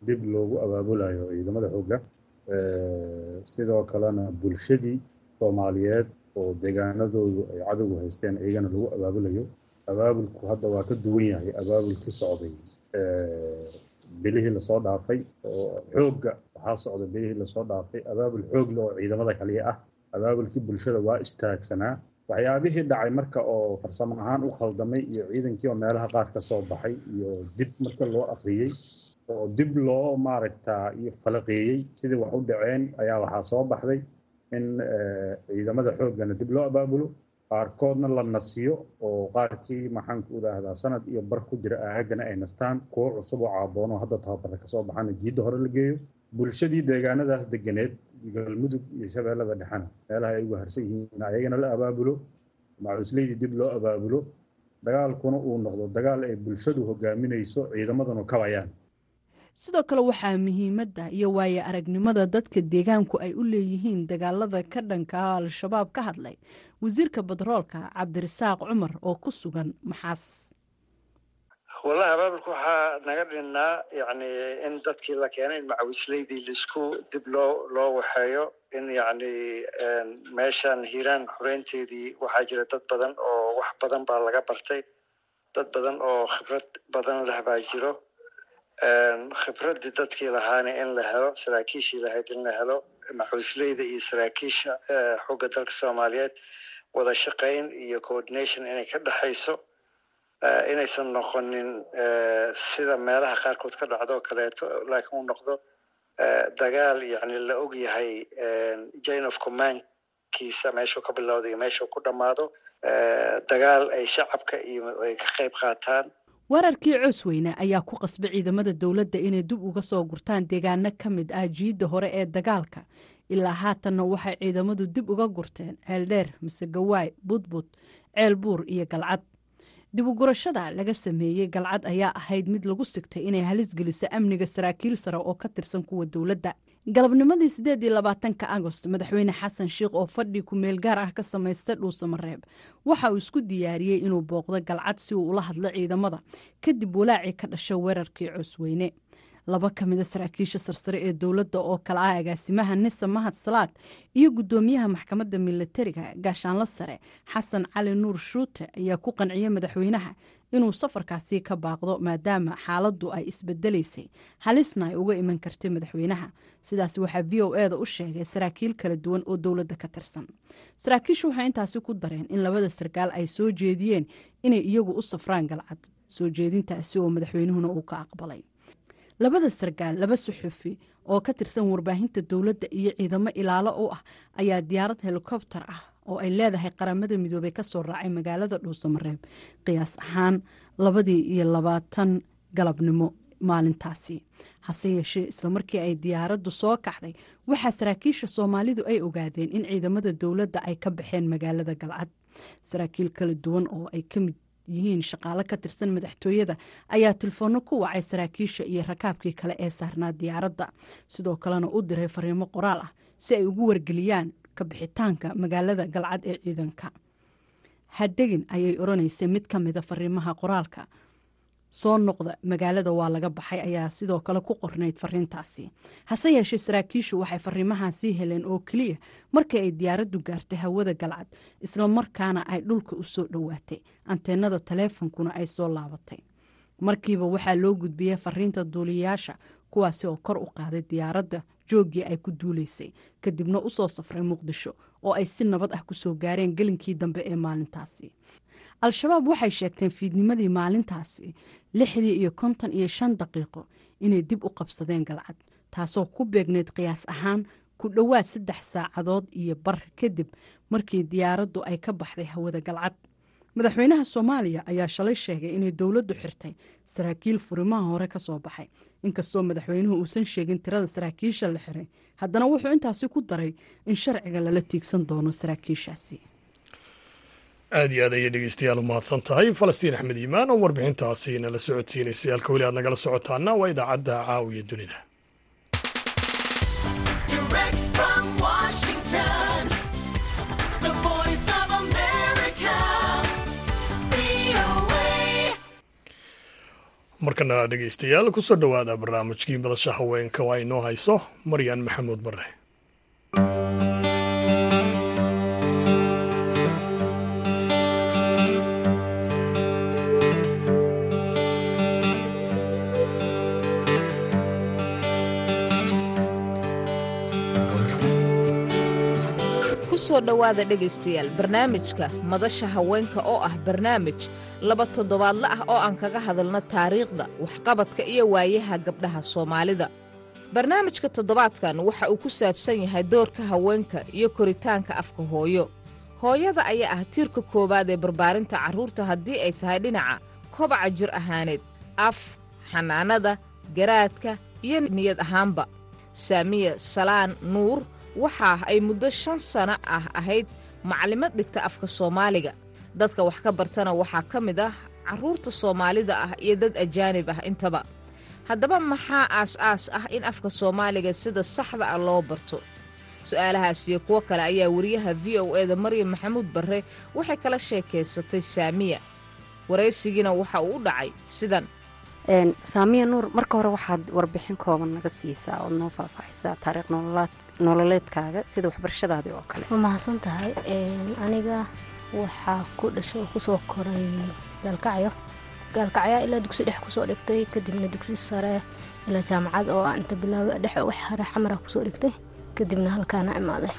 dib 0.06 0.22
loogu 0.34 0.56
abaabulayo 0.64 1.24
ciidamada 1.32 1.68
xoogga. 1.74 1.98
Sidoo 3.52 3.84
kalena 3.92 4.24
bulshadii 4.32 4.98
soomaaliyeed 5.40 6.08
oo 6.40 6.54
deegaanadoodu 6.62 7.42
ay 7.54 7.60
cadowgu 7.68 7.96
haysteen 8.02 8.36
iyagana 8.44 8.70
lagu 8.74 8.88
abaabulayo. 8.96 9.44
Abaabulku 9.92 10.48
hadda 10.48 10.68
waa 10.74 10.84
ka 10.90 10.96
duwan 10.96 11.26
yahay 11.32 11.52
abaabulkii 11.62 12.12
socday 12.22 12.54
bilihii 14.24 14.54
la 14.56 14.62
soo 14.68 14.80
dhaafay 14.86 15.20
oo 15.44 15.82
xoogga 15.94 16.32
waxaa 16.56 16.76
socda 16.84 17.06
bilihii 17.14 17.40
la 17.42 17.46
soo 17.46 17.64
dhaafay. 17.70 18.02
Abaabul 18.12 18.44
xoogle 18.52 18.80
oo 18.82 18.92
ciidamada 19.00 19.34
kaliya 19.40 19.62
ah. 19.72 19.78
Abaabulkii 20.16 20.60
bulshada 20.68 21.00
waa 21.08 21.20
istaagsanaa 21.26 21.94
waxyaabihii 22.30 22.84
dhacay 22.92 23.12
marka 23.20 23.40
oo 23.54 23.78
farsamo 23.82 24.14
ahaan 24.22 24.42
u 24.48 24.52
khaldamay 24.58 25.02
iyo 25.14 25.24
ciidankii 25.32 25.70
oo 25.72 25.76
meelaha 25.84 26.08
qaar 26.16 26.28
ka 26.34 26.40
soo 26.50 26.62
baxay 26.72 26.96
iyo 27.16 27.30
dib 27.58 27.72
marka 27.86 28.04
loo 28.14 28.26
akhriyey 28.34 28.72
oo 29.32 29.46
dib 29.58 29.72
loo 29.88 30.10
maaragtaa 30.26 30.86
iyo 31.02 31.12
falaqeeyey 31.24 31.78
sidii 32.00 32.20
wax 32.22 32.32
u 32.38 32.42
dhaceen 32.50 32.84
ayaa 33.02 33.20
waxaa 33.24 33.44
soo 33.52 33.64
baxday 33.72 34.00
in 34.56 34.66
ciidamada 35.48 35.92
xooggana 35.98 36.34
dib 36.40 36.50
loo 36.56 36.66
abaabulo. 36.72 37.08
Qaarkoodna 37.54 38.08
la 38.18 38.24
nasiyo 38.36 38.74
oo 39.06 39.24
qaarkii 39.36 39.84
maxaanku 39.96 40.30
idhaahdaa 40.40 40.76
sanad 40.84 41.04
iyo 41.12 41.22
bar 41.30 41.42
ku 41.48 41.54
jira 41.64 41.78
aagana 41.90 42.24
ay 42.30 42.36
nastaan. 42.44 42.78
Kuwo 42.94 43.08
cusub 43.16 43.42
oo 43.46 43.52
caaboono 43.56 43.96
hadda 44.02 44.18
tababara 44.26 44.58
ka 44.62 44.68
soo 44.74 44.84
baxana 44.88 45.12
jiidda 45.22 45.42
hore 45.46 45.58
la 45.66 45.70
geeyo 45.76 45.96
bulshadii 46.38 46.82
deegaanadaas 46.90 47.44
deganeed 47.54 47.94
galmudug 48.36 48.84
iyo 48.98 49.08
shabeellada 49.14 49.56
dhexena 49.62 49.88
meelaha 50.10 50.34
ay 50.38 50.44
uga 50.48 50.58
harsan 50.64 50.84
yihiin 50.90 51.22
ayagana 51.28 51.58
la 51.64 51.68
abaabulo 51.76 52.14
macuusleydii 52.84 53.36
dib 53.42 53.54
loo 53.60 53.70
abaabulo. 53.78 54.20
Dagaalkuna 54.86 55.38
uu 55.48 55.58
noqdo 55.64 55.88
dagaal 55.96 56.22
ay 56.28 56.36
bulshadu 56.36 56.82
hogaaminayso 56.90 57.62
ciidamaduna 57.72 58.24
kabayaan 58.32 58.70
sidoo 59.56 59.84
kale 59.88 60.02
waxaa 60.10 60.38
muhiimadda 60.38 61.04
iyo 61.18 61.28
waaye 61.38 61.62
aragnimada 61.70 62.26
dadka 62.26 62.60
deegaanku 62.62 63.16
ay 63.26 63.32
u 63.34 63.44
leeyihiin 63.44 64.08
dagaalada 64.12 64.60
ka 64.74 64.82
dhanka 64.82 65.20
al-shabaab 65.38 65.88
ka 65.96 66.02
hadlay. 66.08 66.36
Wasiirka 66.82 67.22
batroolka 67.24 67.80
cabdirasaaq 67.96 68.60
cumar 68.70 68.92
oo 69.02 69.16
ku 69.24 69.32
sugan 69.32 69.70
maxaas 69.90 70.52
wallahi 71.86 72.12
abaabulka 72.16 72.50
waxaa 72.56 73.00
naga 73.08 73.24
dhinnaa 73.32 73.74
yacni 74.00 74.30
in 74.68 74.74
dadkii 74.86 75.16
la 75.24 75.28
keenay 75.36 75.58
in 75.62 75.68
macawisleydii 75.72 76.42
la 76.48 76.52
isku 76.58 76.84
dib 77.12 77.26
loo 77.36 77.68
loo 77.76 77.90
waxeeyo 78.00 78.44
in 78.78 78.86
yacni 79.00 79.32
meeshan 80.38 80.80
hiiraan 80.92 81.24
xoreynteedii 81.36 82.08
waxaa 82.24 82.44
jira 82.50 82.64
dad 82.72 82.84
badan 82.92 83.14
oo 83.30 83.56
wax 83.60 83.70
badan 83.82 84.06
baa 84.10 84.20
laga 84.28 84.42
bartay. 84.50 84.82
Dad 85.56 85.68
badan 85.76 85.98
oo 86.10 86.24
khibrad 86.34 86.68
badan 86.96 87.18
leh 87.28 87.40
baa 87.48 87.60
jiro. 87.72 87.92
Khibraddii 89.42 89.92
dadkii 90.00 90.30
lahaana 90.36 90.72
in 90.82 90.90
la 90.96 91.04
helo 91.12 91.30
saraakiishii 91.44 92.00
lahayd 92.06 92.28
in 92.36 92.42
la 92.48 92.52
helo 92.60 92.78
maxuusleyda 93.20 93.84
iyo 93.92 94.00
saraakiisha 94.10 94.72
xooga 95.26 95.48
dalka 95.56 95.72
soomaaliyeed 95.82 96.34
wada 96.96 97.14
shaqayn 97.24 97.66
iyo 97.86 98.00
coordination 98.08 98.66
inay 98.72 98.86
ka 98.92 99.00
dhexayso 99.06 99.54
inaysan 100.72 101.12
noqonin 101.16 101.70
sida 102.56 102.98
meelaha 102.98 103.36
qaarkood 103.44 103.76
ka 103.80 103.86
dhacdo 103.92 104.22
kaleeto 104.28 104.66
laakiin 104.90 105.20
uu 105.20 105.26
noqdo 105.32 105.54
dagaal 106.60 107.00
yani 107.14 107.38
la 107.48 107.56
og 107.64 107.76
yahay 107.76 108.26
jane 109.06 109.26
of 109.28 109.38
commandkiisa 109.46 110.72
meeshuu 110.76 111.02
ka 111.02 111.14
bilowda 111.14 111.48
iyo 111.48 111.58
meeshuu 111.58 111.88
ku 111.88 112.02
dhammaado 112.06 112.52
dagaal 113.50 113.90
ay 113.98 114.06
shacabka 114.06 114.60
iyo 114.64 115.00
ay 115.04 115.16
ka 115.16 115.28
qayb 115.38 115.54
qaataan. 115.62 116.12
Weerarkii 116.52 117.00
coosweyne 117.04 117.56
ayaa 117.58 117.82
ku 117.82 117.96
qasbay 117.96 118.30
ciidamada 118.36 118.74
dowladda 118.74 119.20
inay 119.20 119.44
dib 119.44 119.64
uga 119.64 119.82
soo 119.82 120.04
gurtaan 120.04 120.44
deegaano 120.48 120.92
ka 120.98 121.10
mid 121.10 121.32
ah 121.32 121.48
jiidda 121.48 121.88
hore 121.88 122.10
ee 122.14 122.26
dagaalka. 122.26 122.84
Ilaa 123.30 123.54
haatanna 123.64 124.04
waxay 124.04 124.36
ciidamadu 124.42 124.86
dib 124.88 125.10
uga 125.10 125.28
gurteen 125.28 125.78
ceeldheer 125.88 126.28
mise 126.42 126.68
gawaay 126.68 127.14
budbud 127.24 127.66
ceel 128.16 128.36
buur 128.36 128.66
iyo 128.68 128.86
galcad 128.86 129.22
dibugurashada 129.94 130.72
laga 130.78 130.94
sameeyey 130.94 131.48
galcad 131.54 131.86
ayaa 131.86 132.12
ahayd 132.20 132.48
mid 132.50 132.64
lagu 132.66 132.86
sigtay 132.86 133.24
inay 133.30 133.44
halis 133.50 133.76
geliso 133.78 134.08
amniga 134.18 134.46
saraakiil 134.48 134.96
sare 134.98 135.18
oo 135.18 135.34
ka 135.36 135.48
tirsan 135.50 135.84
kuwa 135.84 136.06
dowladda. 136.06 136.54
Galabnimadii 136.88 137.50
sideed 137.50 137.84
iyo 137.84 137.94
labaatanka 137.94 138.50
agost 138.50 138.86
madaxweyne 138.90 139.32
xasan 139.32 139.70
sheikh 139.70 139.94
oo 139.94 140.06
fadhi 140.08 140.42
ku-meel 140.42 140.80
gaar 140.82 141.00
ah 141.00 141.12
ka 141.14 141.24
samaysta 141.24 141.76
dhuusamareeb 141.76 142.42
waxa 142.86 143.12
uu 143.14 143.18
isku 143.18 143.42
diyaariyey 143.42 144.00
inuu 144.02 144.22
booqdo 144.22 144.60
galcad 144.66 144.98
si 145.00 145.14
uu 145.16 145.30
ula 145.30 145.42
hadlo 145.42 145.70
ciidamada 145.70 146.20
kadib 146.62 146.96
walaacii 146.96 147.34
ka 147.38 147.48
dhasha 147.48 147.78
weerarkii 147.78 148.30
cosweyne 148.36 148.92
laba 149.48 149.70
ka 149.70 149.86
mida 149.86 150.04
saraakiisha 150.04 150.60
sarsare 150.60 151.00
ee 151.08 151.14
dowladda 151.14 151.60
oo 151.60 151.78
kale 151.84 152.00
ah 152.00 152.16
agaasimaha 152.20 152.76
nisa 152.76 153.08
mahad 153.08 153.34
salaad 153.36 153.70
iyo 154.16 154.32
guddoomiyaha 154.32 154.88
maxkamadda 154.88 155.38
milatariga 155.40 156.14
gaashaanlo 156.16 156.66
sare 156.66 157.00
xasan 157.34 157.66
cali 157.74 157.96
nuur 157.96 158.18
shuute 158.18 158.68
ayaa 158.78 158.98
ku 158.98 159.12
qanciyey 159.12 159.50
madaxweynaha 159.50 160.16
inuu 160.54 160.72
safarkaasi 160.74 161.42
ka 161.42 161.56
baaqdo 161.56 161.98
maadaama 162.00 162.56
xaaladdu 162.66 163.10
ay 163.12 163.24
isbedelaysay. 163.28 164.06
Halisna 164.46 164.86
ay 164.86 164.96
uga 164.96 165.16
iman 165.18 165.40
kartay 165.40 165.70
madaxweynaha. 165.74 166.30
Sidaas 166.62 166.94
waxaa 167.02 167.24
v 167.26 167.42
o 167.42 167.56
eda 167.58 167.76
u 167.78 167.86
sheegay 167.86 168.22
saraakiil 168.26 168.74
kala 168.78 168.96
duwan 168.96 169.24
oo 169.26 169.38
dowladda 169.38 169.76
ka 169.76 169.88
tirsan. 169.90 170.28
Saraakiishu 170.78 171.28
waxay 171.34 171.46
intaasi 171.50 171.82
ku 171.82 171.94
dareen 171.98 172.28
in 172.30 172.44
labada 172.46 172.70
sarkaal 172.70 173.10
ay 173.18 173.26
soo 173.28 173.50
jeediyeen 173.52 174.06
inay 174.46 174.62
iyagu 174.62 174.92
u 174.94 175.02
safraan 175.02 175.48
galcad. 175.50 175.82
Soo 176.08 176.30
jeedintaasi 176.30 177.00
oo 177.02 177.10
madaxweynuhuna 177.10 177.68
uu 177.74 177.82
ka 177.82 178.06
aqbalay 178.06 178.44
labada 179.20 179.50
sarkaal 179.50 179.96
laba 180.02 180.16
suxufi 180.18 180.78
oo 181.12 181.20
ka 181.22 181.34
tirsan 181.34 181.66
warbaahinta 181.72 182.22
dowladda 182.32 182.68
iyo 182.80 182.92
ciidamo 182.98 183.30
ilaalo 183.42 183.72
u 183.84 183.86
ah 183.96 184.02
ayaa 184.42 184.62
diyaarad 184.62 185.00
helikobter 185.08 185.64
ah 185.74 185.82
oo 186.10 186.18
ay 186.24 186.30
leedahay 186.38 186.72
qaramada 186.80 187.18
midoobey 187.24 187.52
ka 187.58 187.64
soo 187.64 187.82
raacay 187.84 188.10
magaalada 188.18 188.58
dhuusamareeb 188.64 189.20
qiyaas 189.66 189.94
ahaan 190.06 190.36
labadii 190.78 191.22
iyo 191.34 191.46
labaatan 191.56 192.22
galabnimo 192.58 193.08
maalintaasi. 193.50 194.18
Hase 194.68 194.90
yeeshee 194.96 195.28
islamarkii 195.34 195.80
ay 195.86 195.94
diyaaraddu 196.04 196.52
soo 196.52 196.78
kaxday 196.86 197.14
waxaa 197.48 197.72
saraakiisha 197.80 198.28
soomaalidu 198.36 198.82
ay 198.92 198.98
ogaadeen 199.08 199.50
in 199.58 199.64
ciidamada 199.70 200.12
dowladda 200.22 200.60
ay 200.70 200.76
ka 200.84 200.90
baxeen 200.98 201.26
magaalada 201.34 201.76
galcad. 201.82 202.10
Saraakiil 202.70 203.10
kala 203.18 203.34
duwan 203.44 203.66
oo 203.76 203.90
ay 203.96 204.04
ka 204.12 204.20
mid 204.26 204.36
yihiin 204.68 205.02
shaqaale 205.04 205.44
ka 205.44 205.58
tirsan 205.58 205.90
madaxtooyada 205.96 206.56
ayaa 206.90 207.14
tilfoonno 207.14 207.62
ku 207.62 207.80
wacay 207.84 208.02
saraakiisha 208.02 208.64
iyo 208.66 208.84
rakaabkii 208.88 209.34
kale 209.34 209.56
ee 209.60 209.70
saarnaa 209.70 210.12
diyaaradda. 210.20 210.68
Sidoo 211.08 211.36
kalena 211.38 211.68
u 211.68 211.82
diray 211.82 212.08
fariimo 212.08 212.46
qoraal 212.46 212.80
ah 212.86 212.92
si 213.18 213.36
ay 213.36 213.46
ugu 213.46 213.68
wargeliyaan 213.68 214.34
ka 214.56 214.64
bixitaanka 214.66 215.36
magaalada 215.36 215.88
galcad 215.88 216.22
ee 216.26 216.38
ciidanka. 216.44 216.92
Hadegin 217.98 218.46
ayay 218.50 218.78
odhanaysay 218.80 219.28
mid 219.28 219.46
ka 219.48 219.60
mida 219.60 219.82
fariimaha 219.82 220.34
qoraalka 220.42 220.88
soo 221.80 221.98
noqda 221.98 222.34
magaalada 222.52 222.92
waa 223.00 223.10
laga 223.10 223.30
baxay 223.30 223.60
ayaa 223.68 223.90
sidoo 223.90 224.20
kale 224.20 224.42
ku 224.42 224.54
qornayd 224.62 224.98
fariintaasi. 225.02 225.64
Hase 226.06 226.30
yeeshee 226.34 226.58
saraakiishu 226.66 227.20
waxay 227.20 227.40
fariimahaasii 227.40 228.14
heleen 228.20 228.46
oo 228.46 228.60
keliya 228.60 228.98
markii 229.32 229.60
ay 229.60 229.72
diyaaraddu 229.80 230.20
gaartay 230.28 230.60
hawada 230.60 230.94
galcad 230.94 231.28
islamarkaana 231.62 232.46
ay 232.48 232.62
dhulka 232.62 232.96
u 232.96 233.04
soo 233.04 233.26
dhowaatay. 233.34 233.80
Anteenada 234.06 234.60
taleefonkuna 234.60 235.32
ay 235.36 235.46
soo 235.48 235.68
laabatay. 235.68 236.20
Markiiba 236.82 237.26
waxaa 237.26 237.56
loo 237.56 237.76
gudbiyey 237.76 238.18
fariinta 238.18 238.64
duuliyayaasha 238.74 239.36
kuwaasi 239.72 240.08
oo 240.08 240.18
kor 240.24 240.38
u 240.38 240.46
qaaday 240.56 240.82
diyaaradda 240.90 241.42
jooggii 241.70 242.04
ay 242.04 242.18
ku 242.18 242.32
duulaysay 242.32 242.92
kadibna 243.22 243.60
u 243.60 243.70
soo 243.70 243.88
safray 243.88 244.22
muqdisho 244.22 244.76
oo 245.04 245.14
ay 245.14 245.26
si 245.26 245.44
nabad 245.44 245.72
ah 245.74 245.82
ku 245.88 245.94
soo 245.94 246.14
gaareen 246.14 246.54
gelinkii 246.56 246.94
dambe 246.94 247.22
ee 247.26 247.36
maalintaasi 247.36 248.12
al-shabaab 248.86 249.28
waxay 249.32 249.52
sheegteen 249.60 249.92
fiidnimadii 249.98 250.50
maalintaasi 250.60 251.34
lixdii 251.80 252.16
iyo 252.22 252.32
konton 252.42 252.72
iyo 252.78 252.88
shan 252.98 253.12
daqiiqo 253.22 253.62
inay 254.06 254.22
dib 254.30 254.44
u 254.48 254.50
qabsadeen 254.58 255.04
galcad 255.10 255.38
taasoo 255.74 256.06
ku 256.16 256.26
beegneyd 256.34 256.70
qiyaas 256.78 257.04
ahaan 257.14 257.42
ku 257.80 257.86
dhowaad 257.96 258.26
saddex 258.34 258.60
saacadood 258.74 259.26
iyo 259.42 259.56
bar 259.66 259.80
kadib 260.00 260.30
markii 260.72 261.04
diyaaraddu 261.12 261.60
ay 261.70 261.78
ka 261.78 261.92
baxday 261.94 262.26
hawada 262.34 262.60
galcad. 262.68 262.96
Madaxweynaha 263.56 264.04
soomaaliya 264.14 264.62
ayaa 264.72 264.88
shalay 264.96 265.16
sheegay 265.16 265.52
inay 265.58 265.72
dowladdu 265.80 266.14
xirtay 266.22 266.54
saraakiil 266.86 267.40
furimaha 267.40 267.86
hore 267.92 268.08
ka 268.08 268.20
soo 268.20 268.40
baxay. 268.40 268.68
Inkastoo 269.04 269.44
madaxweynuhu 269.50 269.96
uusan 270.02 270.26
sheegin 270.26 270.60
tirada 270.60 270.88
saraakiisha 270.88 271.48
la 271.54 271.60
xiray 271.66 271.88
haddana 272.22 272.46
wuxuu 272.52 272.72
intaasi 272.76 273.08
ku 273.14 273.22
daray 273.22 273.52
in 273.86 273.96
sharciga 273.96 274.40
lala 274.42 274.62
tiigsan 274.62 275.06
doono 275.10 275.32
saraakiishaasi 275.32 276.18
aada 277.80 277.94
iyo 277.96 278.04
aad 278.06 278.14
ayay 278.18 278.32
dhegeystayaal 278.36 278.80
u 278.82 278.86
mahadsan 278.90 279.22
tahay. 279.30 279.48
Falastiin 279.60 279.96
axmed 279.98 280.18
iimaan 280.24 280.52
oo 280.54 280.60
warbixintaasi 280.64 281.32
nala 281.44 281.60
socodsiinaysay 281.68 282.32
halka 282.36 282.50
weli 282.54 282.66
aad 282.68 282.76
nagala 282.78 282.98
socotaana 283.06 283.52
waa 283.60 283.72
idaacadda 283.74 284.16
caawiya 284.28 284.64
dunida. 284.70 284.98
Markana 297.26 297.58
dhegeystayaal 297.72 298.28
ku 298.36 298.42
soo 298.42 298.58
dhowaada 298.62 298.98
barnaamijkii 299.02 299.58
madasha 299.64 299.92
haweenka 299.98 300.42
waa 300.48 300.60
inoo 300.64 300.82
hayso 300.88 301.16
maryan 301.46 301.82
maxamuud 301.88 302.20
bare 302.26 302.46
ku 320.14 320.20
soo 320.20 320.26
dhowaada 320.30 320.64
dhegaystayaal. 320.70 321.30
Barnaamijka 321.38 322.06
madasha 322.30 322.68
haweenka 322.68 323.22
oo 323.26 323.40
ah 323.42 323.56
barnaamij 323.66 324.30
laba 324.62 324.86
toddobaadle 324.86 325.48
ah 325.56 325.62
oo 325.68 325.78
aan 325.86 325.96
kaga 325.98 326.20
hadalno 326.20 326.62
taariikhda 326.62 327.26
waxqabadka 327.42 328.04
iyo 328.06 328.30
waayaha 328.34 328.78
gabdhaha 328.86 329.22
soomaalida. 329.22 329.88
Barnaamijka 330.54 331.10
toddobaadkan 331.10 331.80
waxa 331.88 332.10
uu 332.12 332.18
ku 332.22 332.30
saabsan 332.30 332.82
yahay 332.86 333.04
doorka 333.04 333.42
haweenka 333.44 334.06
iyo 334.14 334.30
koritaanka 334.30 334.94
afka 335.02 335.24
hooyo. 335.32 335.66
Hooyada 336.22 336.62
ayaa 336.66 336.94
ah 336.94 337.04
tiirka 337.14 337.42
koowaad 337.42 337.90
ee 337.90 337.98
barbaarinta 337.98 338.58
carruurta 338.62 339.06
haddii 339.10 339.40
ay 339.42 339.52
tahay 339.52 339.80
dhinaca 339.80 340.22
kobaca 340.56 340.90
jir 340.98 341.10
ahaaneed 341.10 341.62
af 341.98 342.38
xanaanada 342.72 343.38
garaadka 343.76 344.38
iyo 344.62 344.80
niyad 344.80 345.20
ahaanba. 345.26 345.66
Saamiya 346.14 346.78
salaan 346.78 347.34
nuur 347.42 347.82
waxa 348.16 348.60
ay 348.70 348.80
muddo 348.88 349.10
shan 349.10 349.40
sano 349.40 349.76
ah 349.96 350.06
ahayd 350.20 350.48
maclimad 350.84 351.32
dhigta 351.38 351.60
afka 351.68 351.88
soomaaliga. 351.98 352.54
Dadka 353.00 353.22
wax 353.28 353.38
ka 353.46 353.52
bartana 353.52 353.92
waxaa 354.02 354.24
ka 354.32 354.40
mid 354.48 354.60
ah 354.60 354.74
carruurta 355.08 355.50
soomaalida 355.62 356.14
ah 356.26 356.32
iyo 356.46 356.56
dad 356.62 356.74
ajaanib 356.84 357.28
ah 357.34 357.40
intaba. 357.50 357.82
Haddaba 358.50 358.78
maxaa 358.92 359.26
aas-aas 359.40 359.84
ah 359.98 360.06
in 360.16 360.24
afka 360.32 360.50
soomaaliga 360.60 361.12
sida 361.22 361.44
saxda 361.56 361.86
ah 361.96 361.98
loo 362.08 362.22
barto? 362.22 362.58
Su'aalahaas 363.24 363.88
iyo 363.90 364.00
kuwo 364.06 364.20
kale 364.28 364.44
ayaa 364.52 364.70
wariyaha 364.76 365.12
v 365.24 365.26
o 365.40 365.56
e 365.56 365.64
da 365.70 365.76
maryam 365.76 366.10
maxamuud 366.14 366.48
barre 366.56 366.80
waxay 367.16 367.38
kala 367.44 367.58
sheekaysatay 367.68 368.42
saamiya. 368.54 369.00
Waraysigiina 369.70 370.32
waxa 370.36 370.60
uu 370.62 370.76
u 370.78 370.84
dhacay 370.86 371.10
sidan. 371.26 371.66
Saamiya 372.64 373.06
nuur 373.08 373.26
marka 373.38 373.58
hore 373.58 373.70
waxaad 373.76 374.04
warbixin 374.16 374.58
kooban 374.64 374.92
naga 374.96 375.10
siisaa 375.10 375.64
ood 375.66 375.76
noo 375.80 375.90
faahfaahisaa 375.98 376.56
taariikh 376.64 376.90
nololeedkaaga 377.60 378.44
sida 378.48 378.68
waxbarashadaadii 378.70 379.32
oo 379.38 379.44
kale. 379.48 379.66
Waa 379.72 379.78
mahadsan 379.86 380.20
tahay 380.20 380.52
aniga 381.26 381.66
waxaa 382.14 382.62
ku 382.78 382.90
dhashay 382.96 383.22
oo 383.22 383.28
ku 383.34 383.40
soo 383.40 383.60
koray 383.68 384.06
gaalkacyo 384.64 385.12
gaalkacyaa 385.74 386.22
ilaa 386.26 386.40
dugsi 386.40 386.64
dhex 386.64 386.80
ku 386.86 386.90
soo 386.92 387.06
dhigtay 387.06 387.46
kadibna 387.46 387.88
dugsi 387.94 388.16
sare 388.16 388.62
ilaa 389.08 389.22
jaamacad 389.30 389.70
oo 389.70 389.86
inta 390.00 390.16
bilaaba 390.16 390.60
dhex 390.64 390.76
wax 390.90 390.98
hare 391.10 391.24
xamara 391.32 391.58
ku 391.58 391.70
soo 391.70 391.84
dhigtay 391.84 392.12
kadibna 392.56 392.90
halkaana 392.96 393.38
imaaday. 393.42 393.74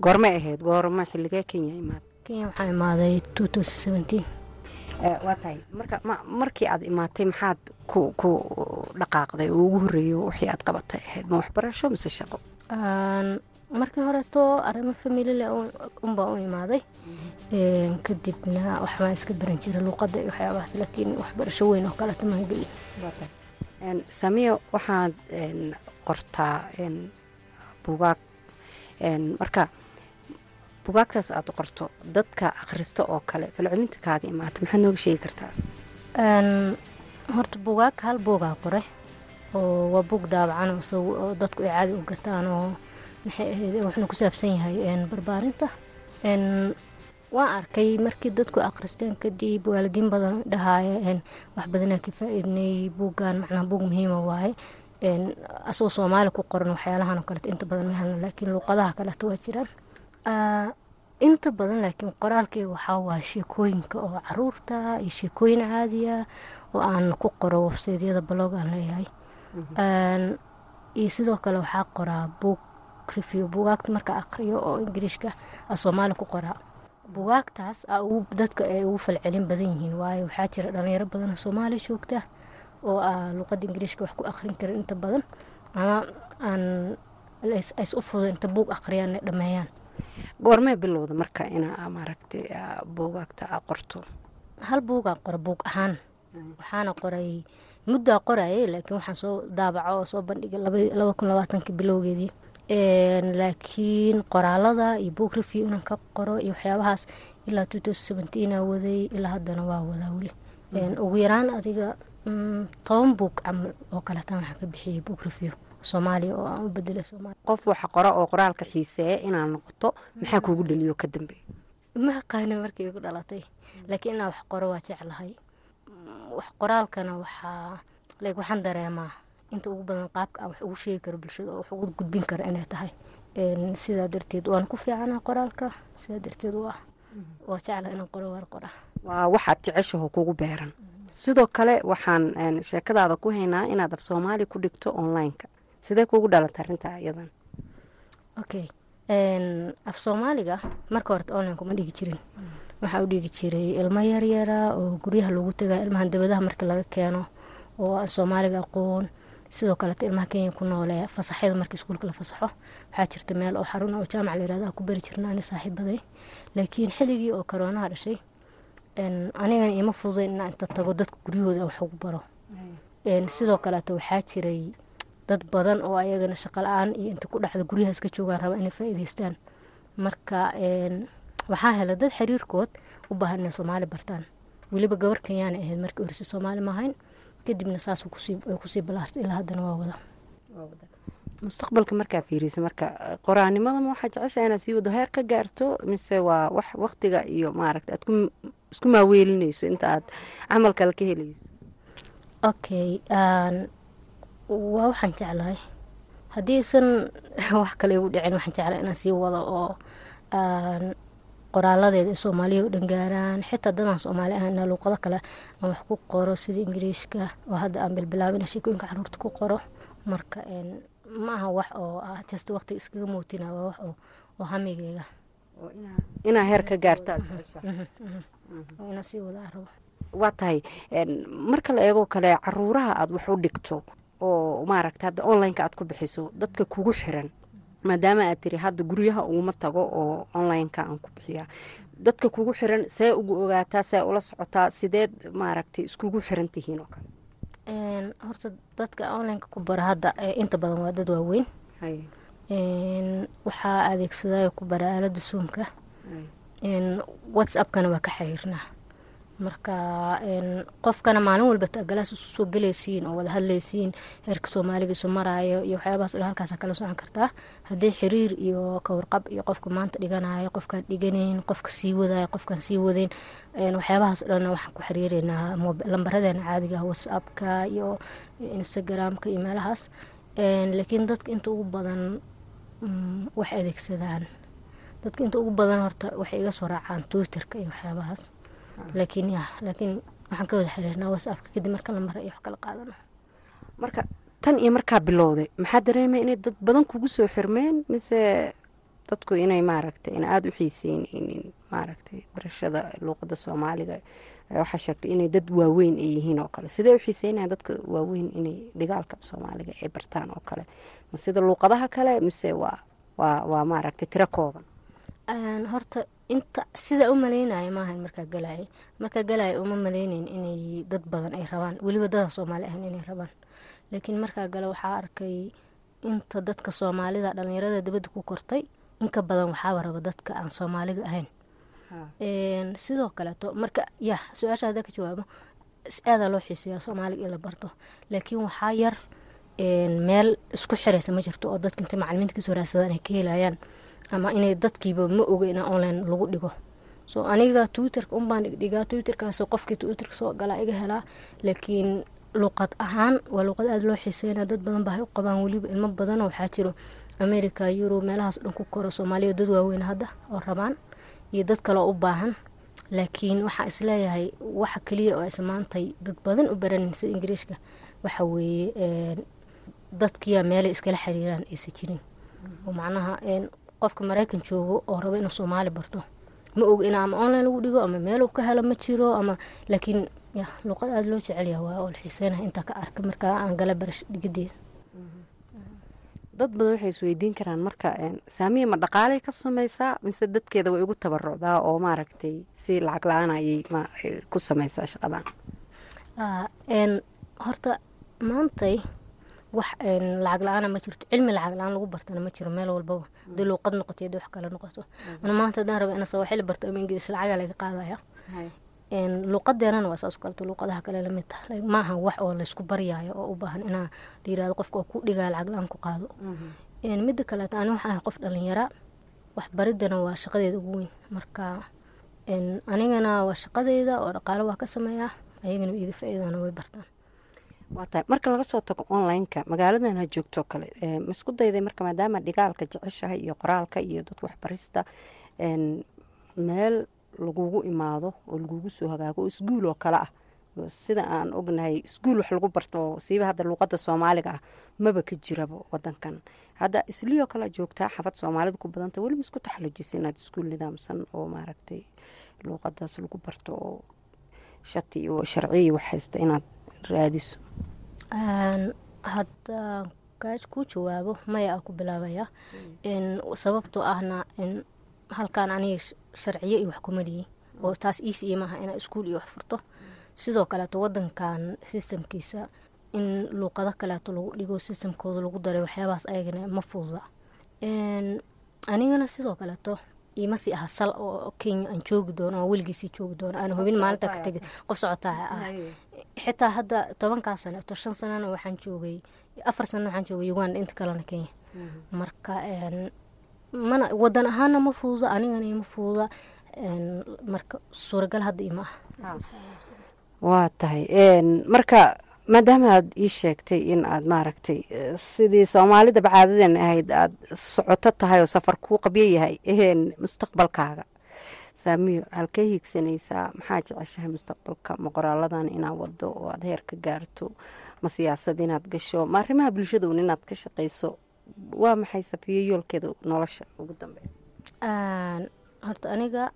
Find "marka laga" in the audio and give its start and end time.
156.40-156.84, 428.08-428.44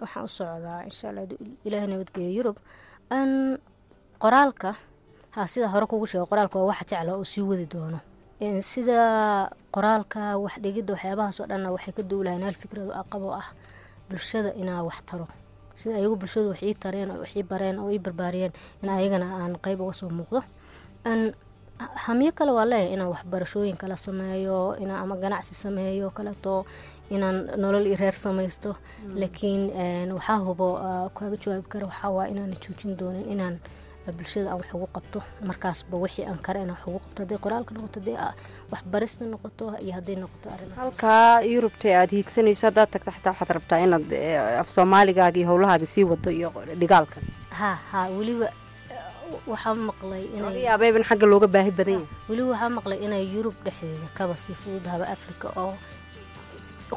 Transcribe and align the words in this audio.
waxaan 0.00 0.24
u 0.24 0.28
socdaa 0.28 0.80
insha 0.88 1.08
alla 1.08 1.22
ilaahay 1.64 1.88
nabadgeeyo 1.92 2.30
yurub. 2.38 2.56
Qoraalka 4.22 4.74
sida 5.46 5.68
hore 5.68 5.86
kugu 5.86 6.06
sheega 6.06 6.26
qoraalka 6.26 6.58
waa 6.58 6.68
waxa 6.72 6.84
jecla 6.90 7.12
oo 7.16 7.24
sii 7.24 7.40
wadi 7.42 7.66
doono. 7.66 8.00
Sida 8.60 9.50
qoraalka 9.74 10.38
wax 10.38 10.54
dhigidda 10.62 10.92
waxyaabahaas 10.94 11.40
oo 11.40 11.46
dhanna 11.46 11.70
waxay 11.74 11.92
ka 11.94 12.02
duulahayn 12.02 12.42
hal 12.42 12.54
fikrado 12.54 12.92
aqabo 12.92 13.34
ah. 13.34 13.46
Bulshada 14.08 14.50
inaa 14.54 14.82
wax 14.82 14.98
taro. 15.06 15.26
Sida 15.74 15.94
ayagu 15.96 16.16
bulshadu 16.16 16.48
wax 16.50 16.62
ii 16.62 16.74
tareen 16.74 17.10
oo 17.10 17.20
wax 17.22 17.36
ii 17.36 17.42
bareen 17.42 17.78
oo 17.78 17.90
ii 17.90 17.98
barbaariyeen 17.98 18.52
in 18.82 18.88
ayagana 18.88 19.26
aan 19.38 19.54
qeyb 19.64 19.80
uga 19.80 19.92
soo 19.92 20.08
muuqdo. 20.10 20.42
Hamyo 21.80 22.32
kale 22.36 22.50
waa 22.52 22.64
leeyahay 22.68 22.92
inaan 22.94 23.08
waxbarashooyin 23.08 23.76
kala 23.76 23.96
sameeyo 23.96 24.76
inaan 24.82 25.00
ama 25.02 25.16
ganacsi 25.16 25.54
sameeyo 25.54 26.10
kaleeto 26.10 26.66
inaan 27.10 27.56
nolol 27.56 27.86
iyo 27.86 27.96
reer 27.96 28.12
samaysto. 28.12 28.76
Laakiin 29.16 30.12
waxaa 30.12 30.38
hubo 30.44 30.76
kaaga 31.16 31.36
jawaabi 31.40 31.68
kara 31.68 31.86
waxaa 31.86 32.10
waa 32.10 32.28
inaan 32.28 32.52
joojin 32.60 32.96
doonin 33.00 33.24
inaan 33.32 33.56
bulshada 34.18 34.48
aan 34.50 34.58
wax 34.60 34.70
ugu 34.74 34.86
qabto. 34.96 35.18
Markaasba 35.48 35.96
wixii 36.04 36.24
aan 36.30 36.38
kare 36.46 36.58
inaan 36.64 36.76
wax 36.76 36.86
ugu 36.88 36.98
qabto. 37.04 37.18
Hadday 37.22 37.38
qoraalka 37.44 37.70
noqoto 37.74 37.98
hadday 38.00 38.16
waxbarista 38.72 39.24
noqoto 39.32 39.64
iyo 39.84 39.92
hadday 39.98 40.16
noqoto 40.22 40.46
arrin. 40.54 40.70
Halkaa 40.80 41.40
yurubta 41.52 41.88
aada 41.98 42.12
hiigsanayso 42.16 42.66
haddaad 42.68 42.90
tagto 42.92 43.10
xataa 43.16 43.32
waxaad 43.32 43.50
rabtaa 43.56 43.78
inaad 43.86 44.06
af 44.62 44.68
soomaaligaaga 44.76 45.38
iyo 45.40 45.48
howlahaaga 45.50 45.86
sii 45.86 46.04
wado 46.10 46.30
iyo 46.30 46.48
dhigaalka 46.80 47.16
ha 47.58 47.70
ha 47.90 48.00
weliba 48.18 48.48
waxaa 49.52 49.74
maqlay 49.74 50.24
inyaabeyb 50.36 50.96
in 50.96 51.04
xagga 51.10 51.26
looga 51.32 51.46
baahi 51.54 51.70
badan 51.78 51.94
yahay. 51.94 52.08
Weliba 52.28 52.48
waxaa 52.54 52.70
maqlay 52.78 52.98
inay 53.06 53.24
yurub 53.34 53.54
dhexdeeda 53.64 54.08
kaba 54.18 54.34
sii 54.36 54.54
fududahaba 54.62 55.04
africa 55.14 55.46
oo 55.62 55.74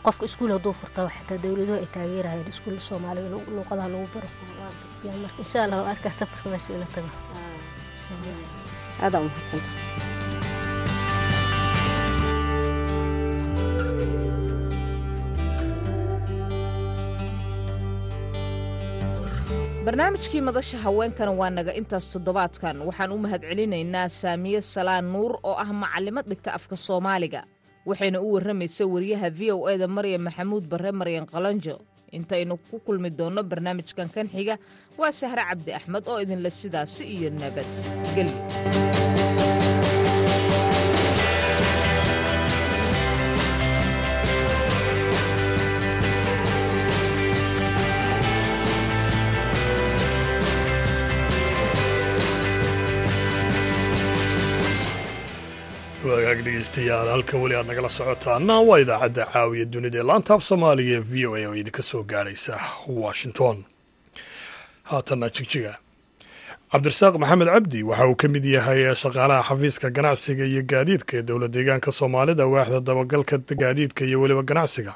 qofka 0.06 0.26
iskuul 0.26 0.52
hadduu 0.56 0.74
furtaa 0.82 1.10
xitaa 1.16 1.38
dowladuhu 1.44 1.78
ay 1.80 1.88
taageerayeen 1.96 2.48
iskuul 2.54 2.80
soomaalida 2.90 3.30
luuqadaha 3.56 3.88
lagu 3.94 4.08
baro. 4.14 4.28
Insha 5.44 5.64
allah 5.64 5.90
arkaa 5.94 6.12
safarka 6.20 6.50
meesha 6.50 6.74
ila 6.78 6.88
tago. 6.96 7.10
Aadaa 9.04 9.22
umahadsanta 9.22 9.70
barnaamijkii 19.86 20.42
madasha 20.42 20.78
haweenkana 20.78 21.32
waa 21.32 21.50
naga 21.50 21.74
intaas 21.80 22.06
toddobaadkan. 22.14 22.78
Waxaan 22.88 23.12
u 23.12 23.18
mahadcelinaynaa 23.18 24.08
saamiye 24.10 24.62
salaan 24.62 25.06
nuur 25.14 25.32
oo 25.44 25.56
ah 25.64 25.72
macalimad 25.74 26.26
dhigta 26.30 26.54
afka 26.58 26.76
soomaaliga 26.76 27.42
waxayna 27.86 28.20
u 28.22 28.34
warramaysa 28.36 28.84
wariyaha 28.94 29.30
v 29.30 29.52
o 29.52 29.68
eda 29.70 29.88
maryam 29.88 30.22
maxamuud 30.28 30.66
barre 30.72 30.92
maryan 30.92 31.26
qalanjo. 31.26 31.82
Intaynu 32.14 32.58
ku 32.70 32.78
kulmi 32.86 33.10
doonno 33.10 33.42
barnaamijkan 33.44 34.10
kan 34.14 34.28
xiga 34.30 34.56
waa 34.98 35.12
sahre 35.12 35.42
cabdi 35.50 35.74
axmed 35.74 36.06
oo 36.08 36.20
idinle 36.22 36.50
sidaasi 36.50 37.04
iyo 37.16 37.30
nabadgelyo 37.34 38.93
wagaag 56.34 56.46
dhegeystayaal 56.46 57.08
halka 57.14 57.38
weli 57.38 57.56
aad 57.56 57.68
nagala 57.68 57.90
socotaana 57.90 58.56
waa 58.68 58.80
idaacadda 58.80 59.26
caawiya 59.34 59.66
dunida 59.66 60.00
ee 60.00 60.04
laantaab 60.10 60.42
soomaaliga 60.42 60.94
ee 60.98 61.00
v 61.12 61.26
o 61.30 61.36
a 61.36 61.46
oo 61.48 61.56
idinka 61.56 61.82
soo 61.82 62.04
gaadhaysa 62.04 62.56
washington. 62.88 63.58
Haatanna 64.90 65.30
jigjiga 65.30 65.74
cabdirasaaq 66.72 67.16
maxamed 67.22 67.48
cabdi 67.54 67.84
waxa 67.84 68.08
uu 68.10 68.16
ka 68.16 68.28
mid 68.28 68.46
yahay 68.46 68.96
shaqaalaha 68.96 69.44
xafiiska 69.50 69.90
ganacsiga 69.98 70.46
iyo 70.46 70.62
gaadiidka 70.72 71.14
ee 71.18 71.22
dowla 71.22 71.48
deegaanka 71.48 71.92
soomaalida 71.92 72.46
waaxda 72.54 72.80
dabagalka 72.82 73.38
gaadiidka 73.38 74.06
iyo 74.06 74.22
weliba 74.22 74.44
ganacsiga. 74.44 74.94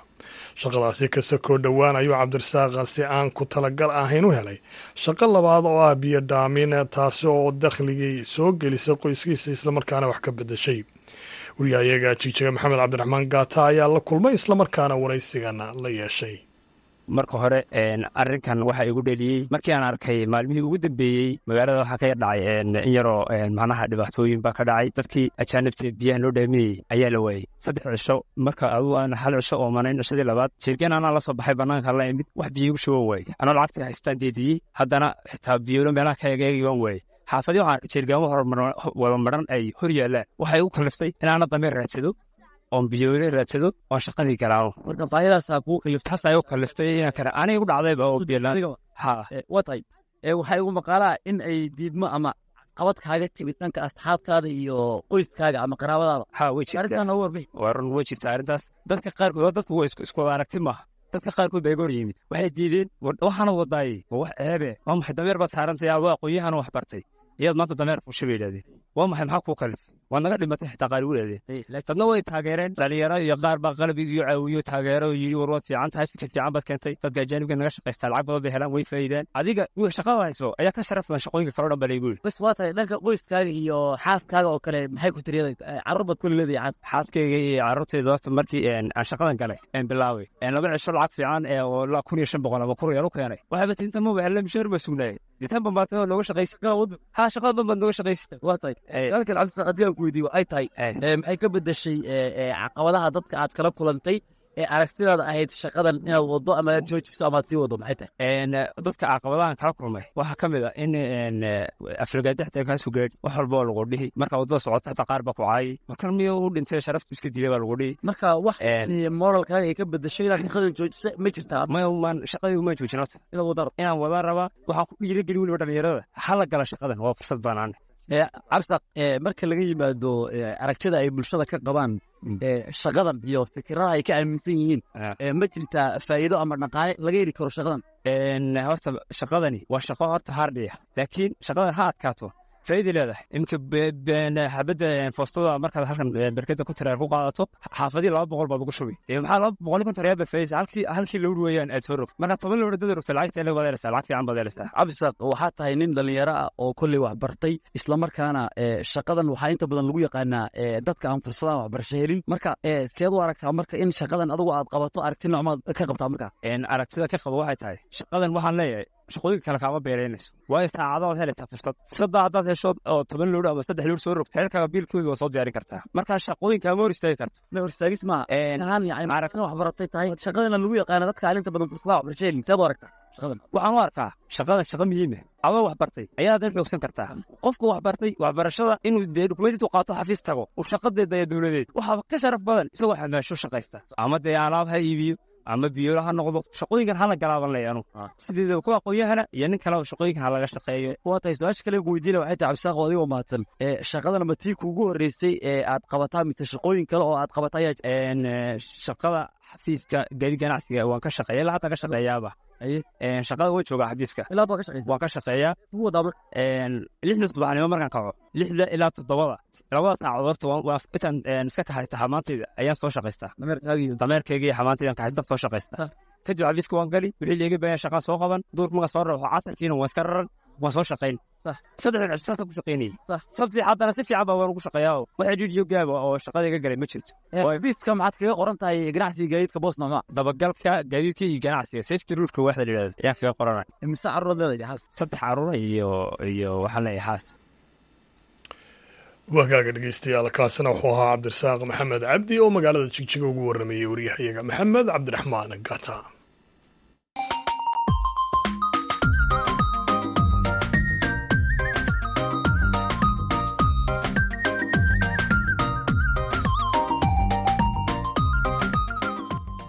Shaqadaasi 0.62 1.08
kasta 1.14 1.38
koo 1.38 1.58
dhowaan 1.58 1.96
ayuu 1.96 2.14
cabdirasaaq 2.18 2.74
si 2.94 3.04
aan 3.04 3.30
ku 3.32 3.46
talagal 3.46 3.92
ahayn 4.02 4.26
u 4.26 4.32
helay. 4.38 4.58
Shaqo 4.96 5.26
labaad 5.36 5.66
oo 5.66 5.80
ah 5.86 5.96
biyo 5.96 6.20
dhaamin 6.22 6.74
taasi 6.90 7.28
oo 7.28 7.52
dakhligii 7.52 8.26
soo 8.26 8.52
gelisa 8.54 8.96
qoyskiisa 8.96 9.52
islamarkaana 9.52 10.08
wax 10.12 10.20
ka 10.26 10.32
bedeshay 10.32 10.82
wariyahayaga 11.60 12.12
jigjiga 12.22 12.52
maxamed 12.56 12.78
cabdiraxmaan 12.82 13.26
gaata 13.34 13.60
ayaa 13.72 13.88
la 13.96 14.00
kulmay 14.10 14.34
islamarkaana 14.40 14.96
waraysigana 15.04 15.66
la 15.84 15.90
yeeshay. 16.00 16.36
Marka 17.18 17.38
hore 17.42 17.60
arinkan 18.22 18.60
waxa 18.68 18.84
igu 18.90 19.02
dheliyey 19.08 19.48
markii 19.54 19.74
aan 19.76 19.84
arkay 19.90 20.26
maalmihii 20.34 20.62
ugu 20.68 20.78
dambeeyey 20.86 21.30
magaalada 21.48 21.80
waxaa 21.84 21.98
ka 22.02 22.08
dhacay 22.24 22.42
in 22.62 22.74
yaroo 22.96 23.24
macnaha 23.58 23.84
dhibaatooyin 23.92 24.42
baa 24.46 24.52
ka 24.58 24.64
dhacay. 24.70 24.90
Dadkii 24.98 25.26
ajaanibta 25.42 25.92
biyaha 26.00 26.20
loo 26.24 26.32
dhaaminayey 26.38 26.84
ayaa 26.94 27.10
la 27.16 27.20
waayey 27.26 27.44
saddex 27.64 27.84
cisho 27.96 28.16
marka 28.46 28.66
aan 28.76 29.14
hal 29.22 29.34
cisho 29.40 29.56
oo 29.64 29.70
manayn 29.78 29.98
cishadii 30.04 30.28
labaad 30.32 30.52
jeergen 30.64 30.92
anaa 30.98 31.14
la 31.16 31.20
soo 31.26 31.34
baxay 31.40 31.56
banaanka 31.62 31.92
la 32.00 32.04
imid 32.12 32.28
wax 32.40 32.50
biyo 32.56 32.68
igu 32.70 32.78
shuban 32.84 33.06
waaye 33.10 33.26
anoo 33.40 33.54
lacagtii 33.58 33.84
haystaan 33.88 34.18
deediyey 34.24 34.56
haddana 34.80 35.08
xitaa 35.32 35.58
biyolo 35.66 35.92
meelaha 35.96 36.16
ka 36.22 36.28
egeegi 36.36 36.64
waan 36.68 36.80
waaye 36.86 37.00
xaafadii 37.32 37.60
waxaan 37.62 37.76
arkay 37.78 37.90
jeergaamo 37.94 38.26
wada 39.02 39.18
maran 39.26 39.46
ay 39.56 39.64
hor 39.80 39.92
yaalaan 40.00 40.26
waxay 40.42 40.60
igu 40.62 40.70
kaliftay 40.78 41.12
inaana 41.24 41.46
dameer 41.54 41.74
raadsado 41.80 42.10
oon 42.76 42.86
biyoole 42.92 43.28
raadsado 43.38 43.68
oon 43.92 44.02
shaqadii 44.06 44.38
galaano 44.44 44.70
marka 44.88 45.06
baahidaasaa 45.14 45.60
kuu 45.66 45.78
kaliftaas 45.84 46.22
ayaa 46.30 46.40
u 46.42 46.44
kaliftay 46.52 46.88
inaan 47.00 47.16
kara. 47.18 47.30
Aniga 47.42 47.56
igu 47.58 47.66
dhacdayba 47.72 48.04
oo 48.12 48.76
ha. 49.02 49.12
Waa 49.54 49.64
tahay 49.68 49.82
waxaa 50.40 50.58
igu 50.62 50.72
maqaalaa 50.80 51.16
in 51.30 51.38
ay 51.50 51.60
diidmo 51.78 52.08
ama 52.18 52.32
qabad 52.78 52.98
kaaga 53.06 53.28
timid 53.36 53.56
dhanka 53.62 53.80
asxaabtaada 53.88 54.48
iyo 54.62 54.78
qoyskaaga 55.12 55.58
ama 55.66 55.76
qaraabadaada 55.82 56.26
ha 56.38 56.46
way 56.56 56.66
jirtaa. 58.10 58.32
Arrintaas. 58.36 58.64
Dadka 58.90 59.10
qaarkood 59.20 59.54
dadku 59.58 59.74
waa 59.80 59.86
isku 60.06 60.22
aragti 60.36 60.60
maaha. 60.68 60.84
Dadka 61.14 61.30
qaarkood 61.38 61.64
baa 61.66 61.74
iga 61.76 61.84
hor 61.84 61.92
yimid. 61.98 62.16
Waxay 62.32 62.50
diideen 62.58 62.88
waxaana 63.28 63.52
wadaayey 63.60 63.98
waa 64.12 64.20
wax 64.24 64.32
ceebe 64.40 64.70
waa 64.86 64.96
maxay 65.00 65.14
dameer 65.18 65.38
baad 65.42 65.52
saarantay? 65.56 65.90
Adoo 65.96 66.12
aqoonyahana 66.16 66.58
wax 66.62 66.70
bartay 66.76 67.02
iyaad 67.42 67.56
maanta 67.60 67.76
dameer 67.80 68.00
fusha 68.06 68.26
bay 68.28 68.36
yidhahdeen 68.38 68.66
waa 68.96 69.08
maxay 69.12 69.26
maxaa 69.28 69.46
kuu 69.48 69.56
kalif 69.62 69.82
waad 70.12 70.22
naga 70.26 70.38
dhimatay 70.42 70.68
xitaa 70.74 70.90
qaar 70.94 71.04
dadna 71.88 72.06
way 72.10 72.22
taageereen 72.32 72.72
dhalinyaro 72.80 73.18
iyo 73.26 73.36
qaar 73.44 73.58
baa 73.64 73.74
qalab 73.80 73.98
igiyo 74.04 74.24
caawiyo 74.30 74.62
taageero 74.70 75.08
yidhi 75.22 75.36
war 75.42 75.50
waad 75.54 75.64
fiican 75.70 75.90
tahay 75.94 76.08
fikir 76.12 76.28
fiican 76.32 76.52
baad 76.56 76.66
keentay 76.70 76.94
dadka 77.04 77.20
ajaanibka 77.26 77.56
naga 77.62 77.72
shaqaystaa 77.76 78.10
lacag 78.14 78.26
badan 78.30 78.42
bay 78.46 78.52
helaan 78.56 78.72
way 78.76 78.84
faa'iidaan 78.92 79.26
adiga 79.40 79.64
shaqada 79.98 80.20
hayso 80.28 80.48
ayaa 80.62 80.74
ka 80.78 80.82
sharaf 80.90 81.06
badan 81.12 81.22
shaqooyinka 81.26 81.54
kale 81.58 81.66
o 81.68 81.78
dhan 81.82 81.90
laygu 81.92 82.08
yidhi 82.12 82.22
bas 82.28 82.38
waa 82.46 82.54
tahay 82.60 82.72
dhanka 82.78 82.96
qoyskaaga 83.06 83.52
iyo 83.62 83.80
xaaskaaga 84.06 84.48
oo 84.56 84.60
kale 84.66 84.80
maxay 84.96 85.12
ku 85.16 85.22
tiriyada 85.28 85.50
carruur 85.88 86.06
baad 86.10 86.20
kuli 86.24 86.36
leedahay 86.40 86.72
xaaskayga 86.92 87.38
iyo 87.48 87.60
carruurtayda 87.68 88.10
horta 88.14 88.30
markii 88.40 88.62
aan 88.78 89.06
shaqadan 89.12 89.38
galay 89.42 89.60
aan 89.78 89.86
bilaaway 89.92 90.26
laba 90.56 90.68
cisho 90.80 90.92
lacag 90.98 91.14
fiican 91.18 91.44
oo 91.66 92.02
kun 92.08 92.18
iyo 92.22 92.28
shan 92.32 92.42
boqol 92.46 92.62
ama 92.66 92.76
kun 92.80 92.96
yar 92.98 93.06
u 93.10 93.12
keenay 93.18 93.40
waxaaba 93.52 93.74
tinta 93.82 93.98
ma 94.06 94.10
waxla 94.18 94.40
mishaar 94.48 94.68
baa 94.74 94.82
sugnaayay 94.86 95.18
ditan 95.42 95.62
bambaatay 95.66 95.98
oo 96.02 96.06
nooga 96.12 96.24
shaqaysa 96.30 96.56
ha 97.18 97.24
shaqada 97.36 97.54
ban 97.60 97.66
baad 97.70 97.80
nooga 97.84 97.94
shaqaysata 98.00 98.36
waa 98.48 98.58
tahay 98.62 98.76
weydiiyo 100.04 100.30
ay 100.38 100.46
tahay 100.52 100.68
maxay 101.22 101.38
ka 101.42 101.48
bedeshay 101.56 101.98
caqabadaha 102.62 103.08
dadka 103.18 103.34
aad 103.44 103.52
kala 103.58 103.70
kulantay 103.80 104.18
ee 104.62 104.66
aragtidaada 104.76 105.24
ahayd 105.32 105.52
shaqadan 105.62 105.96
inaad 106.08 106.26
wado 106.34 106.52
ama 106.60 106.70
aad 106.78 106.86
joojiso 106.90 107.22
ama 107.28 107.38
aad 107.40 107.46
sii 107.50 107.60
wado 107.64 107.76
maxay 107.82 107.96
tahay? 108.00 108.46
Dadka 108.86 109.04
caqabadahan 109.14 109.56
kala 109.62 109.74
kulmay 109.80 110.06
waxaa 110.20 110.38
ka 110.42 110.46
mid 110.54 110.64
a 110.68 110.72
in 110.84 110.94
aflagaadi 112.04 112.42
xataa 112.48 112.66
kaasu 112.70 112.90
gaadhi 112.96 113.16
wax 113.26 113.34
walba 113.40 113.56
oo 113.60 113.66
lagu 113.70 113.84
dhihi. 113.92 114.08
Marka 114.22 114.36
waddada 114.42 114.60
socota 114.64 114.90
xataa 114.92 115.08
qaar 115.10 115.22
baa 115.28 115.36
ku 115.38 115.44
caayay 115.46 115.78
markan 115.90 116.10
miyo 116.18 116.34
u 116.46 116.50
dhintay 116.56 116.82
sharaftu 116.86 117.12
iska 117.16 117.30
dilay 117.36 117.50
baa 117.54 117.62
lagu 117.64 117.76
dhihi. 117.82 117.94
Marka 118.10 118.28
wax 118.48 118.58
moralkaaga 119.22 119.66
ay 119.70 119.76
ka 119.80 119.86
bedeshay 119.94 120.26
inaad 120.28 120.42
shaqadan 120.48 120.72
joojisa 120.78 121.10
ma 121.24 121.30
jirtaa 121.36 121.64
maan 122.04 122.18
shaqadii 122.32 122.58
uma 122.62 122.72
joojin 122.80 123.00
horta. 123.02 123.18
Inaad 123.34 123.46
wada 123.52 123.64
inaan 123.82 123.98
wada 124.04 124.20
rabaa 124.30 124.48
waxaan 124.70 124.86
ku 124.90 124.94
dhiirageli 125.02 125.38
weliba 125.42 125.58
dhalinyarada. 125.62 126.02
Hala 126.26 126.44
gala 126.52 126.66
shaqadan 126.72 126.98
waa 127.06 127.14
fursad 127.20 127.40
banaan 127.46 127.72
cabsaq 128.10 128.82
marka 129.26 129.44
laga 129.52 129.62
yimaado 129.70 130.12
aragtida 130.64 130.98
ay 131.04 131.10
bulshada 131.16 131.46
ka 131.52 131.58
qabaan 131.68 131.94
shaqadan 132.82 133.18
iyo 133.30 133.42
fikirada 133.54 133.92
ay 133.98 134.04
ka 134.08 134.14
aaminsan 134.18 134.56
yihiin 134.62 134.82
ma 135.40 135.46
jirtaa 135.54 136.00
faa'iido 136.08 136.36
ama 136.44 136.56
dhaqaale? 136.64 136.94
Laga 137.06 137.18
heli 137.22 137.34
karo 137.38 137.50
shaqadan. 137.58 137.82
Horta 138.68 138.90
shaqadani 139.20 139.60
waa 139.72 139.80
shaqo 139.88 140.06
horta 140.14 140.32
haardhiya 140.38 140.74
laakiin 140.98 141.32
shaqadan 141.48 141.74
ha 141.78 141.84
adkaato 141.92 142.28
faa'iiday 142.68 142.94
leedahay 142.98 143.24
iminka 143.36 143.58
xabadda 144.56 144.88
foostada 145.18 145.52
markaad 145.64 145.86
halkan 145.90 146.10
berkeda 146.38 146.64
tiraar 146.80 146.98
ku 147.02 147.08
qaadato 147.14 147.44
xaafadii 147.78 148.12
laba 148.16 148.26
boqol 148.32 148.48
baad 148.52 148.62
ugu 148.66 148.74
shubi 148.78 148.94
maxaa 149.24 149.40
laba 149.44 149.56
boqol 149.66 149.82
konton 149.88 150.04
real 150.08 150.18
baad 150.22 150.30
faa'idaysa 150.34 150.56
halkii 150.62 150.84
halkii 150.98 151.20
lowr 151.24 151.40
weeyaan 151.46 151.70
aad 151.76 151.84
soo 151.88 151.96
rog 152.02 152.10
toban 152.42 152.58
lowr 152.62 152.76
dad 152.82 152.92
rogta 152.98 153.14
lacagta 153.18 153.40
ele 153.44 153.52
baad 153.58 153.66
lacag 153.96 154.06
fiican 154.08 154.26
baad 154.30 154.38
cabdisaq 154.78 155.16
waxaa 155.32 155.52
tahay 155.58 155.74
nin 155.82 155.92
dhalinyaro 155.98 156.34
ah 156.44 156.50
oo 156.64 156.72
kolley 156.80 157.00
wax 157.06 157.16
bartay 157.24 157.54
islamarkaana 157.78 158.42
shaqadan 158.94 159.28
waxaa 159.34 159.50
inta 159.54 159.66
badan 159.72 159.86
lagu 159.90 160.00
yaqaanaa 160.08 160.46
dadka 160.88 161.06
aan 161.12 161.22
fursadaan 161.26 161.58
waxbarasho 161.62 161.96
helin 162.02 162.20
marka 162.32 162.50
seed 162.96 163.12
u 163.16 163.18
aragtaa 163.26 163.52
marka 163.60 163.76
in 163.84 163.90
shaqadan 164.00 164.30
adigu 164.36 164.52
aad 164.58 164.68
qabato 164.74 165.00
aragti 165.08 165.28
noocmaad 165.34 165.60
ka 165.78 165.84
qabtaa 165.90 166.10
marka 166.14 166.28
aragtida 166.74 167.06
ka 167.12 167.18
qabo 167.24 167.36
waxay 167.42 167.58
tahay 167.64 167.78
shaqadan 167.98 168.30
waxaan 168.38 168.56
leeyahay 168.62 168.86
shaqooyinka 169.14 169.46
kale 169.48 169.60
kaama 169.64 169.80
beeraynayso 169.88 170.30
waayo 170.52 170.68
saacadaad 170.76 171.18
helaysaa 171.22 171.48
fursad 171.52 171.76
fursadda 171.90 172.18
haddaad 172.26 172.46
hesho 172.52 172.70
oo 172.94 173.02
toban 173.10 173.30
lowr 173.34 173.48
ama 173.52 173.62
saddex 173.68 173.86
lowr 173.90 174.02
soo 174.06 174.14
rogto 174.18 174.32
xeerkaaga 174.38 174.68
biilkooda 174.74 175.08
waa 175.12 175.20
soo 175.22 175.30
diyaarin 175.34 175.56
kartaa 175.58 175.82
markaa 175.98 176.20
shaqooyinka 176.28 176.68
ma 176.78 176.82
hor 176.84 176.92
istaagi 176.96 177.18
karto 177.22 177.38
ma 177.54 177.58
hor 177.64 177.70
istaagis 177.74 178.04
maaha 178.10 178.24
ahaan 178.66 178.84
yani 178.92 179.12
aragtina 179.18 179.44
wax 179.48 179.56
baratay 179.62 179.88
tahay 179.94 180.08
shaqadana 180.26 180.58
lagu 180.64 180.76
yaqaana 180.82 181.06
dadka 181.10 181.24
alinta 181.32 181.50
badan 181.56 181.68
fursadaha 181.72 181.98
waxbarasho 182.00 182.26
helin 182.30 182.44
seed 182.48 182.60
u 182.62 182.66
aragtaa 182.68 182.92
shaqadan 183.16 183.40
waxaan 183.56 183.74
u 183.78 183.80
arkaa 183.88 184.10
shaqadan 184.36 184.64
shaqo 184.72 184.86
muhiima 184.92 185.20
adoo 185.48 185.64
wax 185.68 185.76
bartay 185.82 186.06
ayaad 186.22 186.40
dan 186.44 186.52
xoogsan 186.58 186.80
kartaa 186.86 187.08
qofka 187.46 187.66
wax 187.72 187.80
bartay 187.88 188.12
waxbarashada 188.24 188.74
inuu 188.88 189.04
dee 189.16 189.28
dukumentid 189.32 189.64
qaato 189.76 189.92
xafiis 190.00 190.22
tago 190.28 190.44
uu 190.60 190.66
shaqadeeda 190.72 191.16
ee 191.22 191.26
dowladeed 191.32 191.68
waxaaba 191.78 192.02
ka 192.12 192.16
sharaf 192.24 192.42
badan 192.50 192.68
isagoo 192.76 192.96
xamaasho 193.02 193.36
shaqaysta 193.44 193.78
ama 194.04 194.18
dee 194.26 194.36
alaab 194.46 194.68
ha 194.74 194.78
iibiyo 194.88 195.16
ama 195.54 195.68
biyola 195.76 196.02
ha 196.08 196.12
noqdo 196.20 196.40
shaqooyinkan 196.60 196.98
hala 197.02 197.16
galaaban 197.24 197.52
lay 197.56 197.66
anu. 197.72 197.82
Sideeda 198.24 198.56
ku 198.66 198.72
aqoonyahana 198.78 199.24
iyo 199.38 199.48
nin 199.52 199.60
kale 199.64 199.76
shaqooyinkan 199.92 200.24
ha 200.26 200.30
laga 200.36 200.48
shaqeeyo. 200.54 200.92
Waa 201.08 201.20
tahay 201.24 201.36
su'aasha 201.40 201.64
kale 201.68 201.78
weydiina 201.88 202.20
waxay 202.22 202.38
tahay 202.42 202.50
cabdisaaq 202.54 202.78
adigoo 202.86 203.08
mahadsan 203.14 203.42
shaqadan 203.92 204.24
ma 204.30 204.36
tii 204.44 204.56
kuugu 204.62 204.84
horreysay 204.90 205.34
ee 205.52 205.60
aad 205.74 205.84
qabataa 205.92 206.24
mise 206.30 206.44
shaqooyin 206.54 206.86
kale 206.92 207.04
oo 207.10 207.16
aad 207.22 207.32
qabata 207.36 207.58
ayaa 207.62 208.58
shaqada 208.86 209.22
xafiiska 209.58 210.00
gaadi 210.22 210.38
ganacsiga 210.42 210.82
waan 210.92 211.02
ka 211.06 211.10
shaqeeya 211.18 211.42
ilaa 211.44 211.54
hadda 211.58 211.68
ka 211.74 211.78
shaqeeyaaba. 211.82 212.30
Shaqada 213.30 213.50
way 213.56 213.64
joogaa 213.70 213.90
xafiiska. 213.92 214.24
Waan 214.90 215.00
ka 215.04 215.08
shaqeeyaa 215.16 215.54
lixda 217.08 217.26
subaxnimo 217.32 217.68
markaan 217.74 217.92
kaco 217.96 218.12
lixda 218.40 218.66
ilaa 218.76 218.92
toddobada 218.96 219.36
labada 219.76 219.96
saacadood 220.02 220.28
horta 220.28 220.76
intaan 220.96 221.48
iska 221.50 221.64
kaxaysta 221.70 221.96
xamaantayda 222.02 222.46
ayaan 222.60 222.76
soo 222.82 222.90
shaqaystaa 222.96 223.32
dameerkayga 224.02 224.46
iyo 224.48 224.54
xamaantaydan 224.60 224.96
kaxaysta 225.00 225.22
soo 225.30 225.38
shaqaystaa 225.44 225.88
kadib 226.26 226.44
xafiiska 226.50 226.74
waan 226.80 226.90
gali 226.94 227.10
wixii 227.22 227.38
leega 227.42 227.58
baahan 227.64 227.80
shaqaan 227.84 228.04
soo 228.08 228.18
qaban 228.22 228.42
duurka 228.56 228.74
marka 228.78 228.90
soo 228.94 229.04
raro 229.08 229.18
casarkiina 229.34 229.74
waan 229.80 229.90
iska 229.92 230.02
raran 230.08 230.28
waan 230.62 230.74
soo 230.76 230.86
shaqayn 230.92 231.18
saddexdan 231.82 232.10
cisho 232.20 232.26
saasaan 232.30 232.48
ku 232.50 232.54
shaqaynayay 232.60 232.92
sabti 233.40 233.58
haddana 233.70 233.92
si 233.98 234.02
fiican 234.08 234.26
baa 234.30 234.36
waan 234.40 234.50
ugu 234.54 234.62
shaqeeyaa 234.68 234.96
waxa 235.20 235.34
dhiidiyo 235.40 235.64
gaaba 235.72 235.94
oo 236.08 236.16
shaqada 236.26 236.46
iga 236.50 236.60
galay 236.64 236.78
ma 236.84 236.88
jirto 236.92 237.12
biiska 237.64 237.92
maxaad 238.02 238.16
kaga 238.22 238.34
qoran 238.40 238.58
tahay 238.62 238.78
ganacsiga 238.96 239.28
gaadiidka 239.34 239.60
boos 239.64 239.76
noocma 239.82 240.00
dabagalka 240.18 240.72
gaadiidka 240.92 241.24
iyo 241.32 241.40
ganacsiga 241.46 241.82
safety 241.90 242.12
rulka 242.20 242.40
waaxda 242.46 242.64
la 242.68 242.72
yidhahda 242.72 242.96
ayaan 243.04 243.16
kaga 243.22 243.34
qoranay 243.40 243.66
mise 243.92 244.08
caruurad 244.14 244.38
leedahay 244.52 244.70
haas 244.72 244.84
saddex 245.00 245.20
caruura 245.24 245.54
iyo 245.68 245.90
iyo 246.34 246.52
waxaan 246.64 246.84
leeyahay 246.88 247.06
haas 247.10 247.26
wagaaga 249.38 249.72
dhegeystayaal 249.76 250.30
kaasina 250.38 250.70
wuxuu 250.74 250.92
ahaa 250.96 251.10
cabdirasaaq 251.14 251.62
maxamed 251.70 252.02
cabdi 252.12 252.36
oo 252.44 252.50
magaalada 252.58 252.88
jigjiga 252.96 253.26
ugu 253.32 253.42
waramayey 253.50 253.88
waryahayaga 253.92 254.42
maxamed 254.50 254.86
cabdiraxmaan 254.94 255.52
gata 255.70 255.96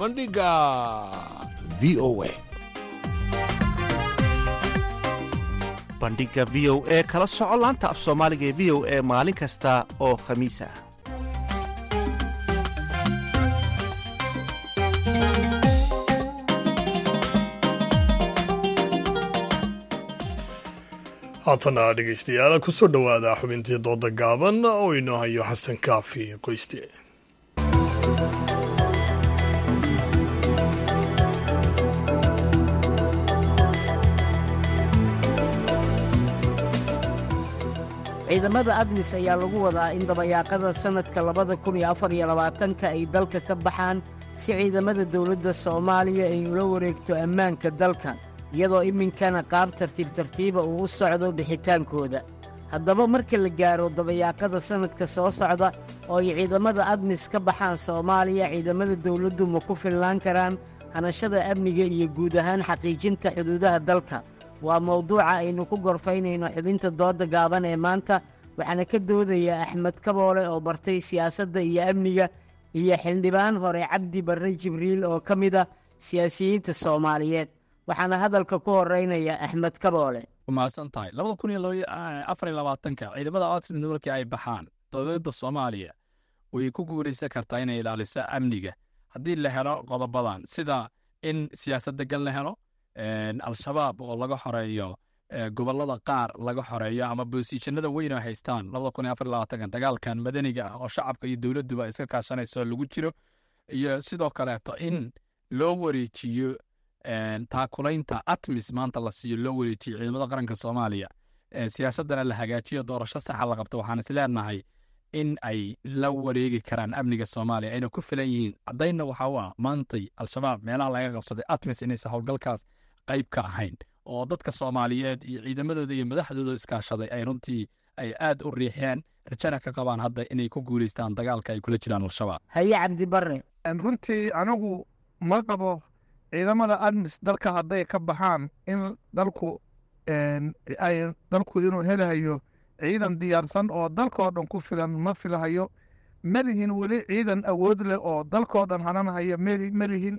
bandhigga 0.00 0.50
v 1.80 1.96
o 2.00 2.08
a. 2.24 2.30
Bandhigga 6.00 6.44
v 6.52 6.68
o 6.72 6.76
e 6.88 7.02
kala 7.10 7.26
soco 7.28 7.56
laanta 7.62 7.86
af 7.92 7.98
soomaaliga 8.04 8.46
ee 8.50 8.56
v 8.58 8.60
o 8.74 8.78
e 8.94 8.96
maalin 9.10 9.36
kasta 9.42 9.72
oo 10.06 10.14
khamiis 10.24 10.58
ah 10.68 10.74
haatana 21.46 21.84
dhegaystayaal 21.96 22.54
ku 22.64 22.70
soo 22.78 22.88
dhowaada 22.94 23.30
xubintii 23.40 23.78
dooda 23.86 24.08
gaaban 24.20 24.58
oo 24.64 24.88
inoo 25.00 25.18
hayo 25.22 25.42
xasan 25.50 25.76
kaafi 25.86 26.24
qoyste 26.44 26.80
ciidamada 38.30 38.72
admis 38.82 39.10
ayaa 39.18 39.36
lagu 39.42 39.58
wadaa 39.66 39.92
in 39.96 40.02
dabayaaqada 40.10 40.70
sannadka 40.82 41.20
labada 41.28 41.54
kun 41.64 41.76
iyo 41.76 41.86
afar 41.92 42.10
iyo 42.16 42.26
labaatanka 42.30 42.86
ay 42.94 43.02
dalka 43.14 43.40
ka 43.48 43.54
baxaan 43.66 43.98
si 44.42 44.52
ciidamada 44.58 45.04
dowladda 45.14 45.52
soomaaliya 45.64 46.24
ay 46.34 46.46
ula 46.52 46.64
wareegto 46.72 47.12
ammaanka 47.24 47.68
dalka 47.80 48.10
iyadoo 48.54 48.82
iminkana 48.90 49.42
qaab 49.52 49.68
tartiib 49.78 50.08
tartiiba 50.16 50.60
uu 50.62 50.82
u 50.84 50.88
socdo 50.88 51.26
bixitaankooda. 51.38 52.20
Haddaba 52.72 53.04
marka 53.14 53.36
la 53.44 53.50
gaaro 53.60 53.86
dabayaaqada 53.98 54.58
sannadka 54.68 55.04
soo 55.14 55.30
socda 55.40 55.68
oo 56.08 56.18
ay 56.22 56.30
ciidamada 56.38 56.82
admis 56.92 57.26
ka 57.32 57.38
baxaan 57.48 57.76
soomaaliya 57.86 58.46
ciidamada 58.54 58.94
dowladdu 59.06 59.44
ma 59.46 59.58
ku 59.66 59.74
filnaan 59.82 60.18
karaan 60.22 60.54
hanashada 60.94 61.38
amniga 61.50 61.82
iyo 61.96 62.06
guud 62.16 62.34
ahaan 62.38 62.62
xaqiijinta 62.68 63.28
xuduudaha 63.36 63.78
dalka 63.88 64.18
waa 64.62 64.80
mawduuca 64.80 65.26
aynu 65.40 65.66
ku 65.70 65.76
gorfaynayno 65.84 66.46
xubinta 66.54 66.90
dooda 66.90 67.26
gaaban 67.26 67.64
ee 67.64 67.76
maanta 67.76 68.20
waxaana 68.58 68.84
ka 68.84 68.98
doodaya 68.98 69.54
axmed 69.64 69.96
kaboole 70.04 70.42
oo 70.48 70.60
bartay 70.60 71.00
siyaasadda 71.00 71.60
iyo 71.62 71.82
amniga 71.90 72.26
iyo 72.74 72.94
xildhibaan 73.02 73.56
hore 73.62 73.82
cabdi 73.92 74.22
barre 74.22 74.50
jibriil 74.60 75.04
oo 75.04 75.20
ka 75.20 75.34
mid 75.36 75.54
a 75.54 75.66
siyaasiyiinta 75.98 76.72
soomaaliyeed. 76.74 77.48
Waxaana 77.88 78.16
hadalka 78.22 78.58
ku 78.58 78.70
horeynaya 78.70 79.34
axmed 79.44 79.74
kaboole. 79.78 80.22
Mahadsan 80.48 80.90
labada 81.12 81.36
kun 81.40 81.50
iyo 81.50 81.84
afar 82.32 82.48
iyo 82.48 82.56
labaatanka 82.56 83.04
ciidamada 83.14 83.46
adsmid 83.54 83.84
markii 83.84 84.10
ay 84.12 84.24
baxaan. 84.24 84.66
Dowladda 84.92 85.32
soomaaliya 85.32 85.92
way 86.52 86.70
ku 86.70 86.84
guuraysan 86.84 87.28
kartaa 87.28 87.58
inay 87.62 87.78
ilaaliso 87.80 88.20
amniga. 88.28 88.72
Haddii 89.14 89.36
la 89.36 89.50
helo 89.50 89.74
qodobadan 89.88 90.42
sida 90.46 90.88
in 91.22 91.48
siyaasad 91.54 91.94
degan 91.96 92.22
la 92.24 92.32
helo 92.32 92.52
al-shabaab 92.96 94.00
oo 94.00 94.16
laga 94.16 94.36
xoreeyo 94.36 94.96
gobollada 95.54 95.98
qaar 96.04 96.30
laga 96.38 96.62
xoreeyo 96.62 97.04
ama 97.06 97.24
boosiishanada 97.24 97.88
weyn 97.88 98.12
oo 98.12 98.20
haystaan 98.20 98.70
dagaalkan 99.70 100.18
madaniga 100.20 100.66
ah 100.66 100.76
oo 100.82 100.88
shacabka 100.88 101.26
iyo 101.26 101.36
dowladduba 101.36 101.88
iska 101.88 102.06
kaashanayso 102.06 102.64
lagu 102.64 102.86
jiro. 102.86 103.12
Iyo 103.72 104.02
sidoo 104.02 104.30
kaleeto 104.30 104.76
in 104.78 105.12
loo 105.50 105.74
wareejiyo 105.76 106.56
taakulaynta 107.48 108.22
atmis 108.26 108.72
maanta 108.72 109.00
la 109.00 109.10
siiyo 109.12 109.36
loo 109.36 109.56
wareejiyo 109.56 109.98
ciidamada 109.98 110.26
qaranka 110.26 110.56
soomaaliya. 110.56 111.08
Siyaasaddana 111.68 112.24
la 112.24 112.34
hagaajiyo 112.34 112.82
doorasho 112.82 113.20
saxa 113.20 113.46
la 113.46 113.56
qabto. 113.56 113.78
Waxaan 113.78 114.00
is 114.00 114.64
in 115.12 115.36
ay 115.42 115.76
la 115.84 116.10
wareegi 116.10 116.60
karaan 116.60 116.94
amniga 116.94 117.26
soomaaliya 117.26 117.72
ayna 117.72 117.88
ku 117.88 118.00
filan 118.00 118.26
yihiin. 118.26 118.54
Caddaynna 118.66 119.04
waxa 119.04 119.28
u 119.28 119.38
ah 119.38 119.52
maantay 119.58 120.08
al-shabaab 120.16 120.62
meelaha 120.62 120.90
laga 120.90 121.12
qabsaday 121.18 121.44
atmis 121.48 121.82
inaysan 121.82 122.12
howlgalkaas 122.12 122.60
qayb 123.10 123.26
ka 123.34 123.40
ahayn 123.50 123.76
oo 124.06 124.24
dadka 124.26 124.50
soomaaliyeed 124.52 125.20
iyo 125.30 125.40
ciidamadooda 125.44 125.94
iyo 125.94 126.06
madaxdooda 126.06 126.52
iskaashaday 126.60 127.08
ay 127.16 127.22
runtii 127.28 127.62
ay 128.02 128.10
aad 128.28 128.42
u 128.46 128.50
riixeen 128.50 129.02
rajana 129.30 129.60
ka 129.60 129.70
qabaan 129.72 130.00
hadda 130.00 130.22
inay 130.32 130.48
ku 130.48 130.60
guulaystaan 130.62 131.14
dagaalka 131.14 131.52
ay 131.52 131.60
kula 131.60 131.78
jiraan 131.78 132.02
al-shabaab. 132.02 132.40
Haye 132.46 132.72
cabdi 132.72 133.06
barre. 133.06 133.42
Runtii 133.84 134.30
anigu 134.40 134.86
ma 135.20 135.42
qabo 135.42 135.82
ciidamada 136.32 136.76
admis 136.86 137.18
dalka 137.22 137.52
hadday 137.56 137.84
ka 137.84 137.98
baxaan 137.98 138.48
in 138.66 138.96
dalku 139.14 139.60
ay 140.86 140.96
dalku 141.30 141.60
inuu 141.60 141.82
helayo 141.88 142.40
ciidan 142.80 143.18
diyaarsan 143.20 143.68
oo 143.70 143.88
dalkoo 143.88 144.30
dhan 144.30 144.46
ku 144.48 144.60
filan 144.60 144.90
ma 144.90 145.14
filahayo. 145.14 145.70
Malihin 146.22 146.70
weli 146.72 147.04
ciidan 147.08 147.44
awood 147.46 147.80
leh 147.86 147.98
oo 148.00 148.24
dalkoo 148.24 148.66
dhan 148.66 148.82
hananhayo 148.82 149.36
malihin 149.72 150.18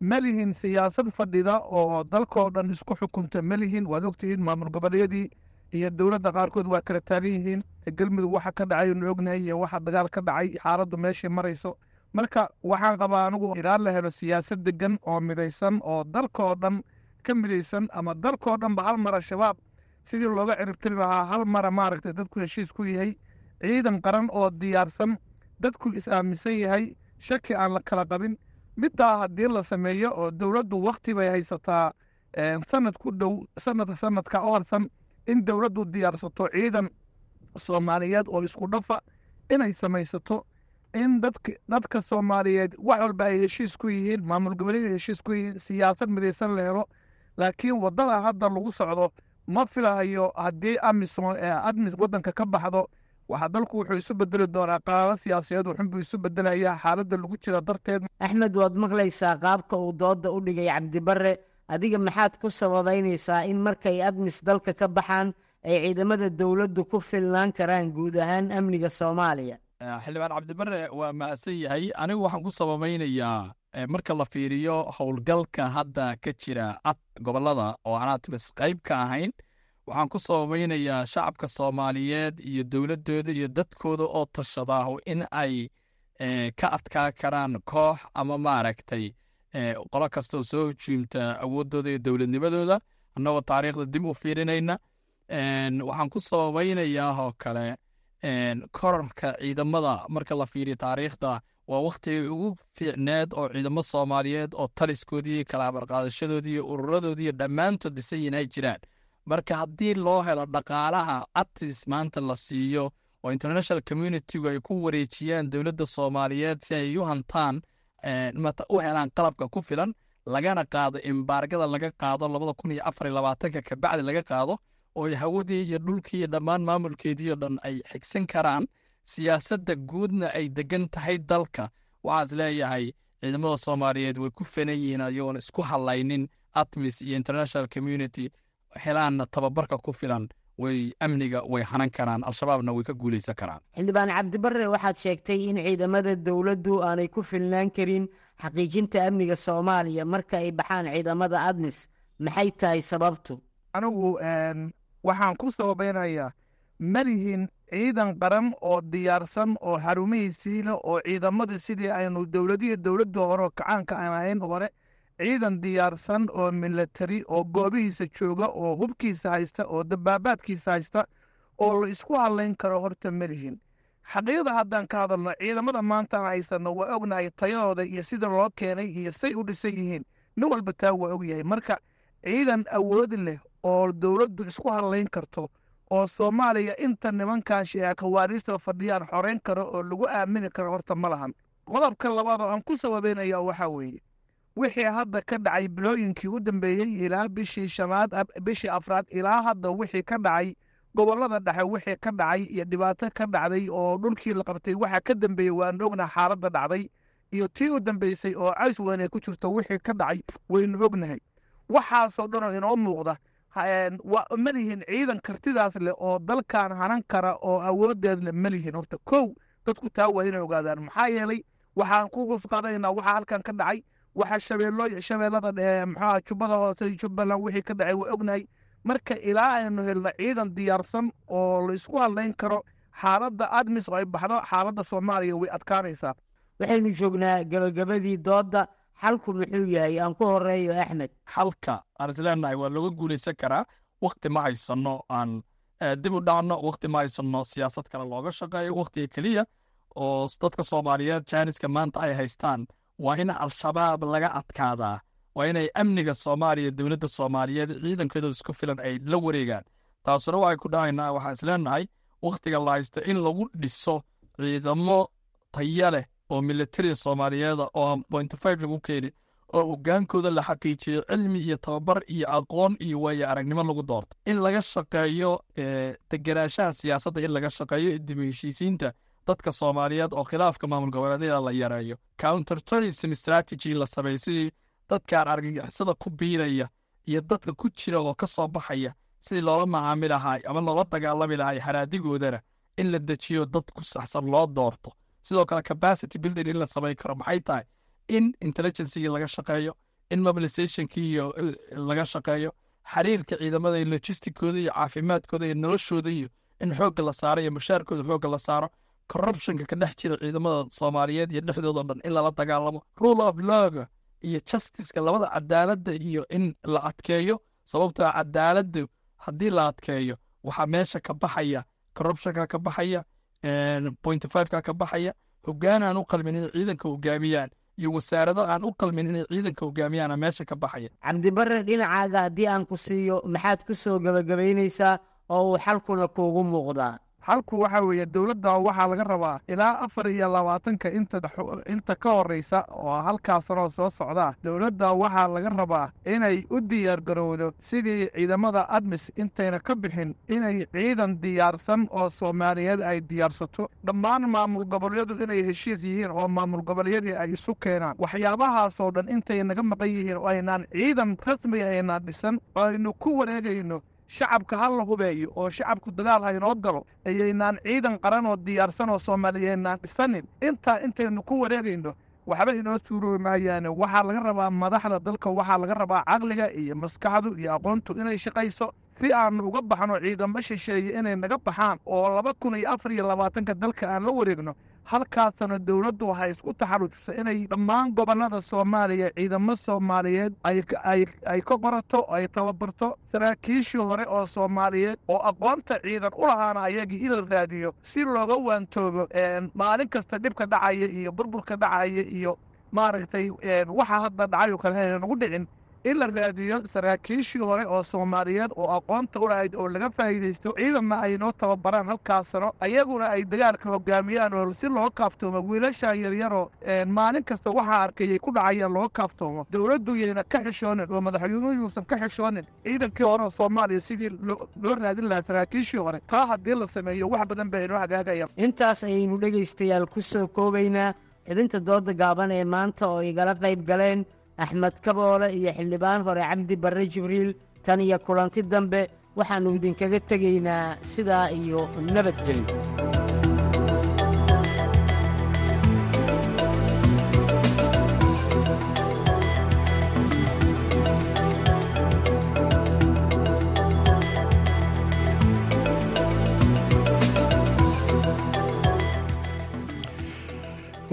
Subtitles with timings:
[0.00, 5.30] malihin siyaasad fadhida oo dalkoo dhan isku xukunta malihin waad ogtihiin maamul goboleedii
[5.72, 7.62] iyo dowladda qaarkood waa kala taagan yihiin.
[7.96, 11.76] Galmudug waxa ka dhacay nu ognahay iyo waxa dagaal ka dhacay xaaladdu meeshay marayso.
[12.12, 16.82] Marka waxaan qabaa anigu ilaa la helo siyaasad degan oo midaysan oo dalkoo dhan
[17.22, 19.56] ka midaysan ama dalkoo dhanba hal mara shabaab
[20.04, 23.16] sidii looga ciribtiri lahaa hal mara maaragtay dadku heshiis ku yahay
[23.60, 25.16] ciidan qaran oo diyaarsan
[25.60, 28.36] dadku is-aaminsan yahay shaki aan la kala qabin
[28.76, 31.92] middaa haddii la sameeyo oo dowladdu wakti bay haysataa
[32.70, 34.88] sanad ku dhow sanad sanadka oo harsan
[35.26, 36.90] in dowladdu diyaarsato ciidan
[37.58, 39.00] soomaaliyeed oo isku dhafa
[39.50, 40.46] inay samaysato
[40.94, 45.58] in dadka dadka soomaaliyeed wax walba ay heshiis ku yihiin maamul goboleed heshiis ku yihiin
[45.58, 46.84] siyaasad midaysan la helo
[47.36, 49.10] laakiin waddada hadda lagu socdo
[49.46, 51.18] ma filahayo haddii amis
[51.62, 52.88] admis waddanka ka baxdo
[53.28, 58.02] waxa dalku wuxuu isu bedeli doonaa qaraaro siyaasadeed wuxunbuu isu bedelayaa xaaladda lagu jiro darteed.
[58.24, 61.32] Axmed waad maqlaysaa qaabka uu dooda u dhigay cabdibarre
[61.74, 65.28] adiga maxaad ku sababaynaysaa in markay admis dalka ka baxaan
[65.66, 69.56] ay ciidamada dowladdu ku filnaan karaan guud ahaan amniga soomaaliya?
[70.04, 71.84] Xildhibaan cabdibarre waa mahadsan yahay.
[72.02, 73.52] Anigu waxaan ku sababaynayaa
[73.92, 76.96] marka la fiiriyo howlgalka hadda ka jira ad
[77.26, 79.30] gobollada oo aan atmis qayb ka ahayn
[79.86, 85.68] waxaan ku sababaynayaa shacabka soomaaliyeed iyo dowladdooda iyo dadkooda oo tashadaa in ay
[86.58, 89.14] ka adkaa karaan koox ama maaragtay
[89.92, 92.80] qolo kastoo soo hujuumta awooddooda iyo dowladnimadooda.
[93.16, 94.78] Annagoo taariikhda dib u fiirinayna
[95.88, 97.76] waxaan ku sababaynayaa oo kale
[98.72, 100.04] korarka ciidamada.
[100.08, 106.52] Marka la fiiriyo taariikhda waa wakhtigii ugu fiicneed oo ciidamo soomaaliyeed oo taliskoodii kala abarqaadashadoodii
[106.52, 108.80] iyo ururadoodii iyo dhammaantood dhisan yihiin ay jiraan
[109.26, 112.84] marka haddii loo helo dhaqaalaha atis maanta la siiyo
[113.24, 117.62] oo international communitygu ay ku wareejiyaan dowladda soomaaliyeed si ay u hantaan
[118.68, 119.94] u helaan qalabka ku filan
[120.26, 124.58] lagana qaado imbaargada laga qaado labada kun iyo afar iyo labaatanka kabacdi laga qaado
[124.96, 128.66] oo hawadii iyo dhulkii iyo dhammaan maamulkeedii oo dhan ay xigsan karaan
[129.04, 131.70] siyaasadda guudna ay degan tahay dalka.
[132.04, 138.30] Waxaas leeyahay ciidamada soomaaliyeed way ku fanan yihiin ayagoona isku hadlaynin atmis iyo international community
[138.84, 143.60] helaanna tababarka ku filan way amniga way hanan karaan al-shabaabna way ka guulaysan karaan.
[143.76, 148.08] Xildhibaan cabdibarre waxaad sheegtay in ciidamada dowladdu aanay ku filnaan karin
[148.42, 150.04] xaqiijinta amniga soomaaliya.
[150.04, 153.40] Marka ay baxaan ciidamada admis maxay tahay sababtu?
[153.76, 154.16] Anigu
[155.04, 156.32] waxaan ku sababaynayaa
[156.80, 163.94] malihin ciidan qaran oo diyaarsan oo xarumihiisiina oo ciidamadii sidii aynu dowladihii dowladda hore kacaanka
[163.96, 164.68] aan ahayn hore
[165.18, 171.04] ciidan diyaarsan oo milatari oo goobihiisa jooga oo hubkiisa haysta oo dabaabaadkiisa haysta
[171.58, 173.60] oo la isku hadlayn karo horta malihin
[174.12, 178.86] xaqiiqda haddaan ka hadalno ciidamada maanta aan haysanno waa ognahay tayadooda iyo sida loo keenay
[178.86, 180.04] iyo say u dhisan yihiin.
[180.36, 181.78] Nin walba taa waa ogyahay marka
[182.24, 185.48] ciidan awood leh oo dowladdu isku hadlayn karto
[185.90, 187.64] oo soomaaliya inta nimankan
[187.96, 191.32] khawaariista fadhiyaan xoreyn karo oo lagu aamini karo horta ma lahan.
[191.64, 194.00] Qodobka labaad oo aan ku sababeynaya waxaa weeye
[194.56, 198.10] wixii hadda ka dhacay bilooyinkii u dambeeyey ilaa bishii shanaad
[198.42, 200.54] bishii afraad ilaa hadda wixii ka dhacay
[200.94, 205.14] gobollada dhexe wixii ka dhacay iyo dhibaato ka dhacday oo dhulkii la qabtay waxaa ka
[205.14, 206.88] dambeeyey waan ognaha xaaladda dhacday
[207.32, 211.20] iyo tii u dambeysay oo cays weyn ay ku jirto wixii ka dhacay waynu ognahay
[211.68, 213.16] waxaasoo dhanoo inoo muuqda
[214.36, 219.34] malihin ciidan kartidaas leh oo dalkan hanan kara oo awoodeed leh malihin horta kow
[219.66, 220.80] dadku taa waa inay ogaadaan.
[220.84, 221.42] Maxaa yeelay
[221.76, 223.82] waxaan ku qusqadaynaa waxaa halkan ka dhacay
[224.20, 225.52] waxa shabeello shabeellada
[225.92, 228.42] maxaa jubbada hoose jubbaland wixii ka dhacay waa ognahay.
[228.88, 232.58] Marka ilaa aynu helno ciidan diyaarsan oo la isku hadlayn karo
[233.00, 236.14] xaaladda admis oo ay baxdo xaaladda soomaaliya way adkaanaysaa.
[236.60, 238.60] Waxaynu joognaa gabagabadii doodda
[239.02, 241.10] xalku muxuu yahay aan ku horeeyo axmed.
[241.34, 243.64] Xalka aan isleenahay waa looga guulaysan karaa
[244.04, 245.42] wakti ma haysanno aan
[246.02, 249.44] dib u dhacno wakti ma haysanno siyaasad kale looga shaqeeyo waktiga keliya
[249.96, 252.66] oo dadka soomaaliyeed jaaniska maanta ay haystaan
[252.98, 255.00] waa in al-shabaab laga adkaadaa.
[255.34, 259.64] Waa inay amniga soomaaliya dowladda soomaaliyeed ciidankeedu isku filan ay la wareegaan.
[260.04, 261.84] Taasuna waxay ku dhacaynaa waxaan isleenahay
[262.22, 264.02] wakhtiga la haysto in lagu dhiso
[264.36, 265.08] ciidamo
[265.52, 269.10] taya leh oo militariga soomaaliyeeda oo point five lagu keeni
[269.54, 274.16] oo hogaankooda la xaqiijiyo cilmi iyo tababar iyo aqoon iyo waayo aragnimo lagu doorto.
[274.26, 275.40] In laga shaqeeyo
[276.10, 278.92] degenaanshaha siyaasadda in laga shaqeeyo dib heshiisiinta
[279.26, 281.96] dadka soomaaliyeed oo khilaafka maamul goboleedyada la yareeyo.
[282.22, 284.50] Counter tourism strategy la sameeyo sidii
[284.90, 286.68] dadkaan argagixisada ku biiraya
[287.06, 291.36] iyo dadka ku jira oo ka soo baxaya sidii loola macaami lahay ama loola dagaalami
[291.36, 292.40] lahay haraadigoodana
[292.76, 294.90] in la dejiyo dad ku saxsan loo doorto.
[295.22, 297.64] Sidoo kale capacity building in la samayn karo maxay tahay?
[298.08, 299.72] In intelligencegii laga shaqeeyo
[300.10, 301.34] in mobilizationkii iyo
[301.72, 302.50] laga shaqeeyo
[302.92, 306.28] xiriirka ciidamada iyo logisticooda iyo caafimaadkooda iyo noloshooda iyo
[306.60, 308.68] in xoogga la saaro iyo mushaarkooda xoogga la saaro
[309.08, 312.80] corruptionka ka dhex jira ciidamada soomaaliyeed iyo dhexdooda dhan in lala dagaalamo.
[313.00, 313.86] Rule of lawga
[314.22, 317.40] iyo justiceka labada cadaaladda iyo in la adkeeyo.
[317.64, 318.86] Sababtoo cadaaladda
[319.16, 323.04] haddii la adkeeyo waxaa meesha ka baxaya corruptionka ka baxaya
[324.02, 325.12] point fiveka ka baxaya.
[325.46, 330.16] Hoggaan aan u qalmin inay ciidanka hogaamiyaan iyo wasaarado aan u qalmin inay ciidanka hogaamiyaana
[330.16, 330.90] meesha ka baxaya.
[331.02, 334.98] Cabdibarre dhinacaaga haddii aan ku siiyo maxaad ku soo gabagabaynaysaa
[335.30, 340.28] oo uu xalkuna kuugu muuqdaa xalku waxa weeye dowladda waxaa laga rabaa ilaa afar iyo
[340.32, 340.88] labaatanka
[341.72, 347.00] inta ka horeysa oo halkaas sanoo soo socdaa dowladda waxaa laga rabaa inay u diyaar
[347.00, 353.68] garowdo sidii ciidamada admis intayna ka bixin inay ciidan diyaarsan oo soomaaliyeed ay diyaarsato.
[353.86, 357.96] Dhammaan maamul goboleedu inay heshiis yihiin oo maamul goboleedyadii ay isu keenaan.
[357.98, 363.18] Waxyaabahaasoo dhan intay naga maqan yihiin oo aynaan ciidan rasmiga aynaan dhisan oo aynu ku
[363.18, 368.36] wareegayno shacabka ha la hubeeyo oo shacabku dagaal ha inoo galo ayaynaan ciidan qaran oo
[368.36, 370.24] diyaarsan oo soomaaliyeednaan dhisanin.
[370.42, 371.94] Intaa intaynu ku wareegayno
[372.26, 377.36] waxba inoo suuroobi maayaane waxaa laga rabaa madaxda dalka waxaa laga rabaa caqliga iyo maskaxdu
[377.38, 382.32] iyo aqoontu inay shaqayso si aanu uga baxno ciidamo shisheeye inay naga baxaan oo laba
[382.40, 387.46] kun iyo afar iyo labaatanka dalka aan la wareegno halkaasna dowladdu waxay isku taxaruujisa inay
[387.50, 392.96] dhammaan gobollada soomaaliya ciidamo soomaaliyeed ay ka qorato ay tababarto.
[393.12, 398.36] Saraakiishii hore oo soomaaliyeed oo aqoonta ciidan u lahaana ayagii in la raadiyo si looga
[398.36, 399.08] waantoobo
[399.54, 402.38] maalin kasta dhibka dhacaya iyo burburka dhacaya iyo
[402.72, 403.30] maaragtay
[403.68, 405.46] waxa hadda dhacay oo kale hayna nagu dhicin
[405.90, 409.28] in la raadiyo saraakiishii hore oo soomaaliyeed oo aqoonta u
[409.60, 414.68] oo laga faa'iidaysto ciidanna ay noo tababaraan halkaas sano ayaguna ay dagaalka hogaamiyaan oo si
[414.68, 416.50] loo kaaftoomo wiilashan yaryaroo
[416.96, 421.84] maalin kasta waxaa arkayay ku dhacayaan loo kaaftoomo dowladdu yayna ka xishoonin oo madaxweynuhu yuusan
[421.86, 424.10] ka xishoonin ciidankii hore oo soomaaliya sidii
[424.62, 426.00] loo raadin lahaa saraakiishii hore.
[426.06, 430.94] Taa haddii la sameeyo wax badan bay inoo hagaagayaan intaas ayaynu dhegaystayaal ku soo koobaynaa.
[431.28, 434.06] Xidinta dooda gaaban ee maanta oo igala qayb galeen
[434.44, 437.30] axmed kaboole iyo xildhibaan hore cabdi barre jibriil
[437.64, 438.80] tan iyo kulanti dambe
[439.18, 441.60] waxaannu idinkaga tegaynaa sidaa iyo
[441.94, 442.46] nabadgelyo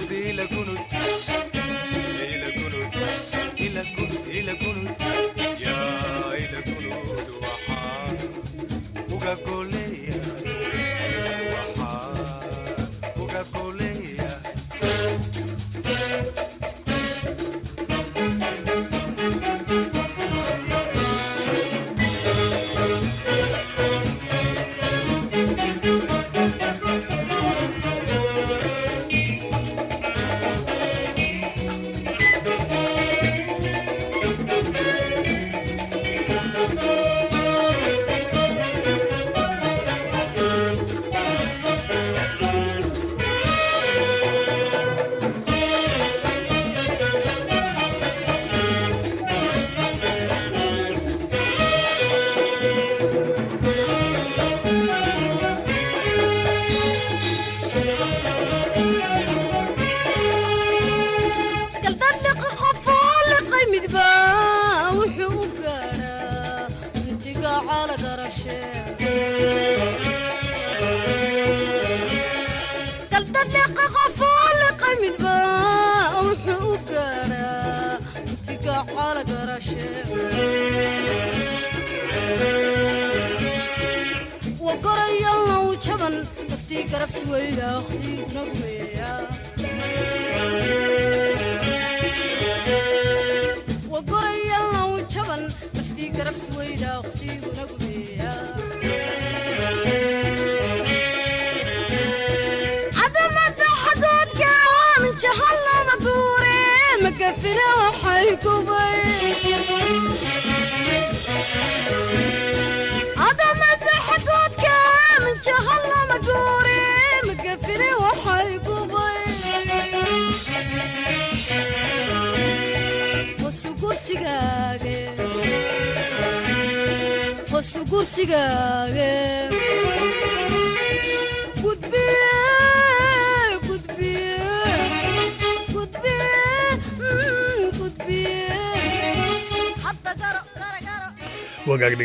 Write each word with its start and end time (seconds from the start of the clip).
uga 9.15 9.35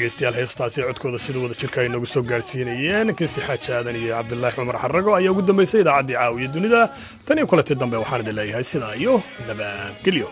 dhegeystayaal 0.07 0.37
heestaasi 0.39 0.83
codkooda 0.87 1.19
sida 1.19 1.39
wada 1.43 1.55
jirka 1.61 1.81
ay 1.83 1.89
noogu 1.89 2.07
soo 2.07 2.23
gaarsiinayeen. 2.23 3.09
Kinsi 3.19 3.41
xaaji 3.47 3.71
aadan 3.77 3.97
iyo 3.97 4.15
cabdilaahi 4.15 4.57
cumar 4.57 4.77
xarago 4.83 5.11
ayaa 5.19 5.33
ugu 5.35 5.43
dambaysay 5.43 5.81
idaacaddii 5.83 6.15
caawiya 6.21 6.49
dunida. 6.55 6.81
Tan 7.27 7.39
iyo 7.39 7.47
kulati 7.51 7.75
dambe 7.75 7.97
waxaan 8.03 8.21
idin 8.23 8.35
leeyahay 8.39 8.65
sidaa 8.73 8.95
iyo 9.03 9.15
nabadgelyo 9.49 10.29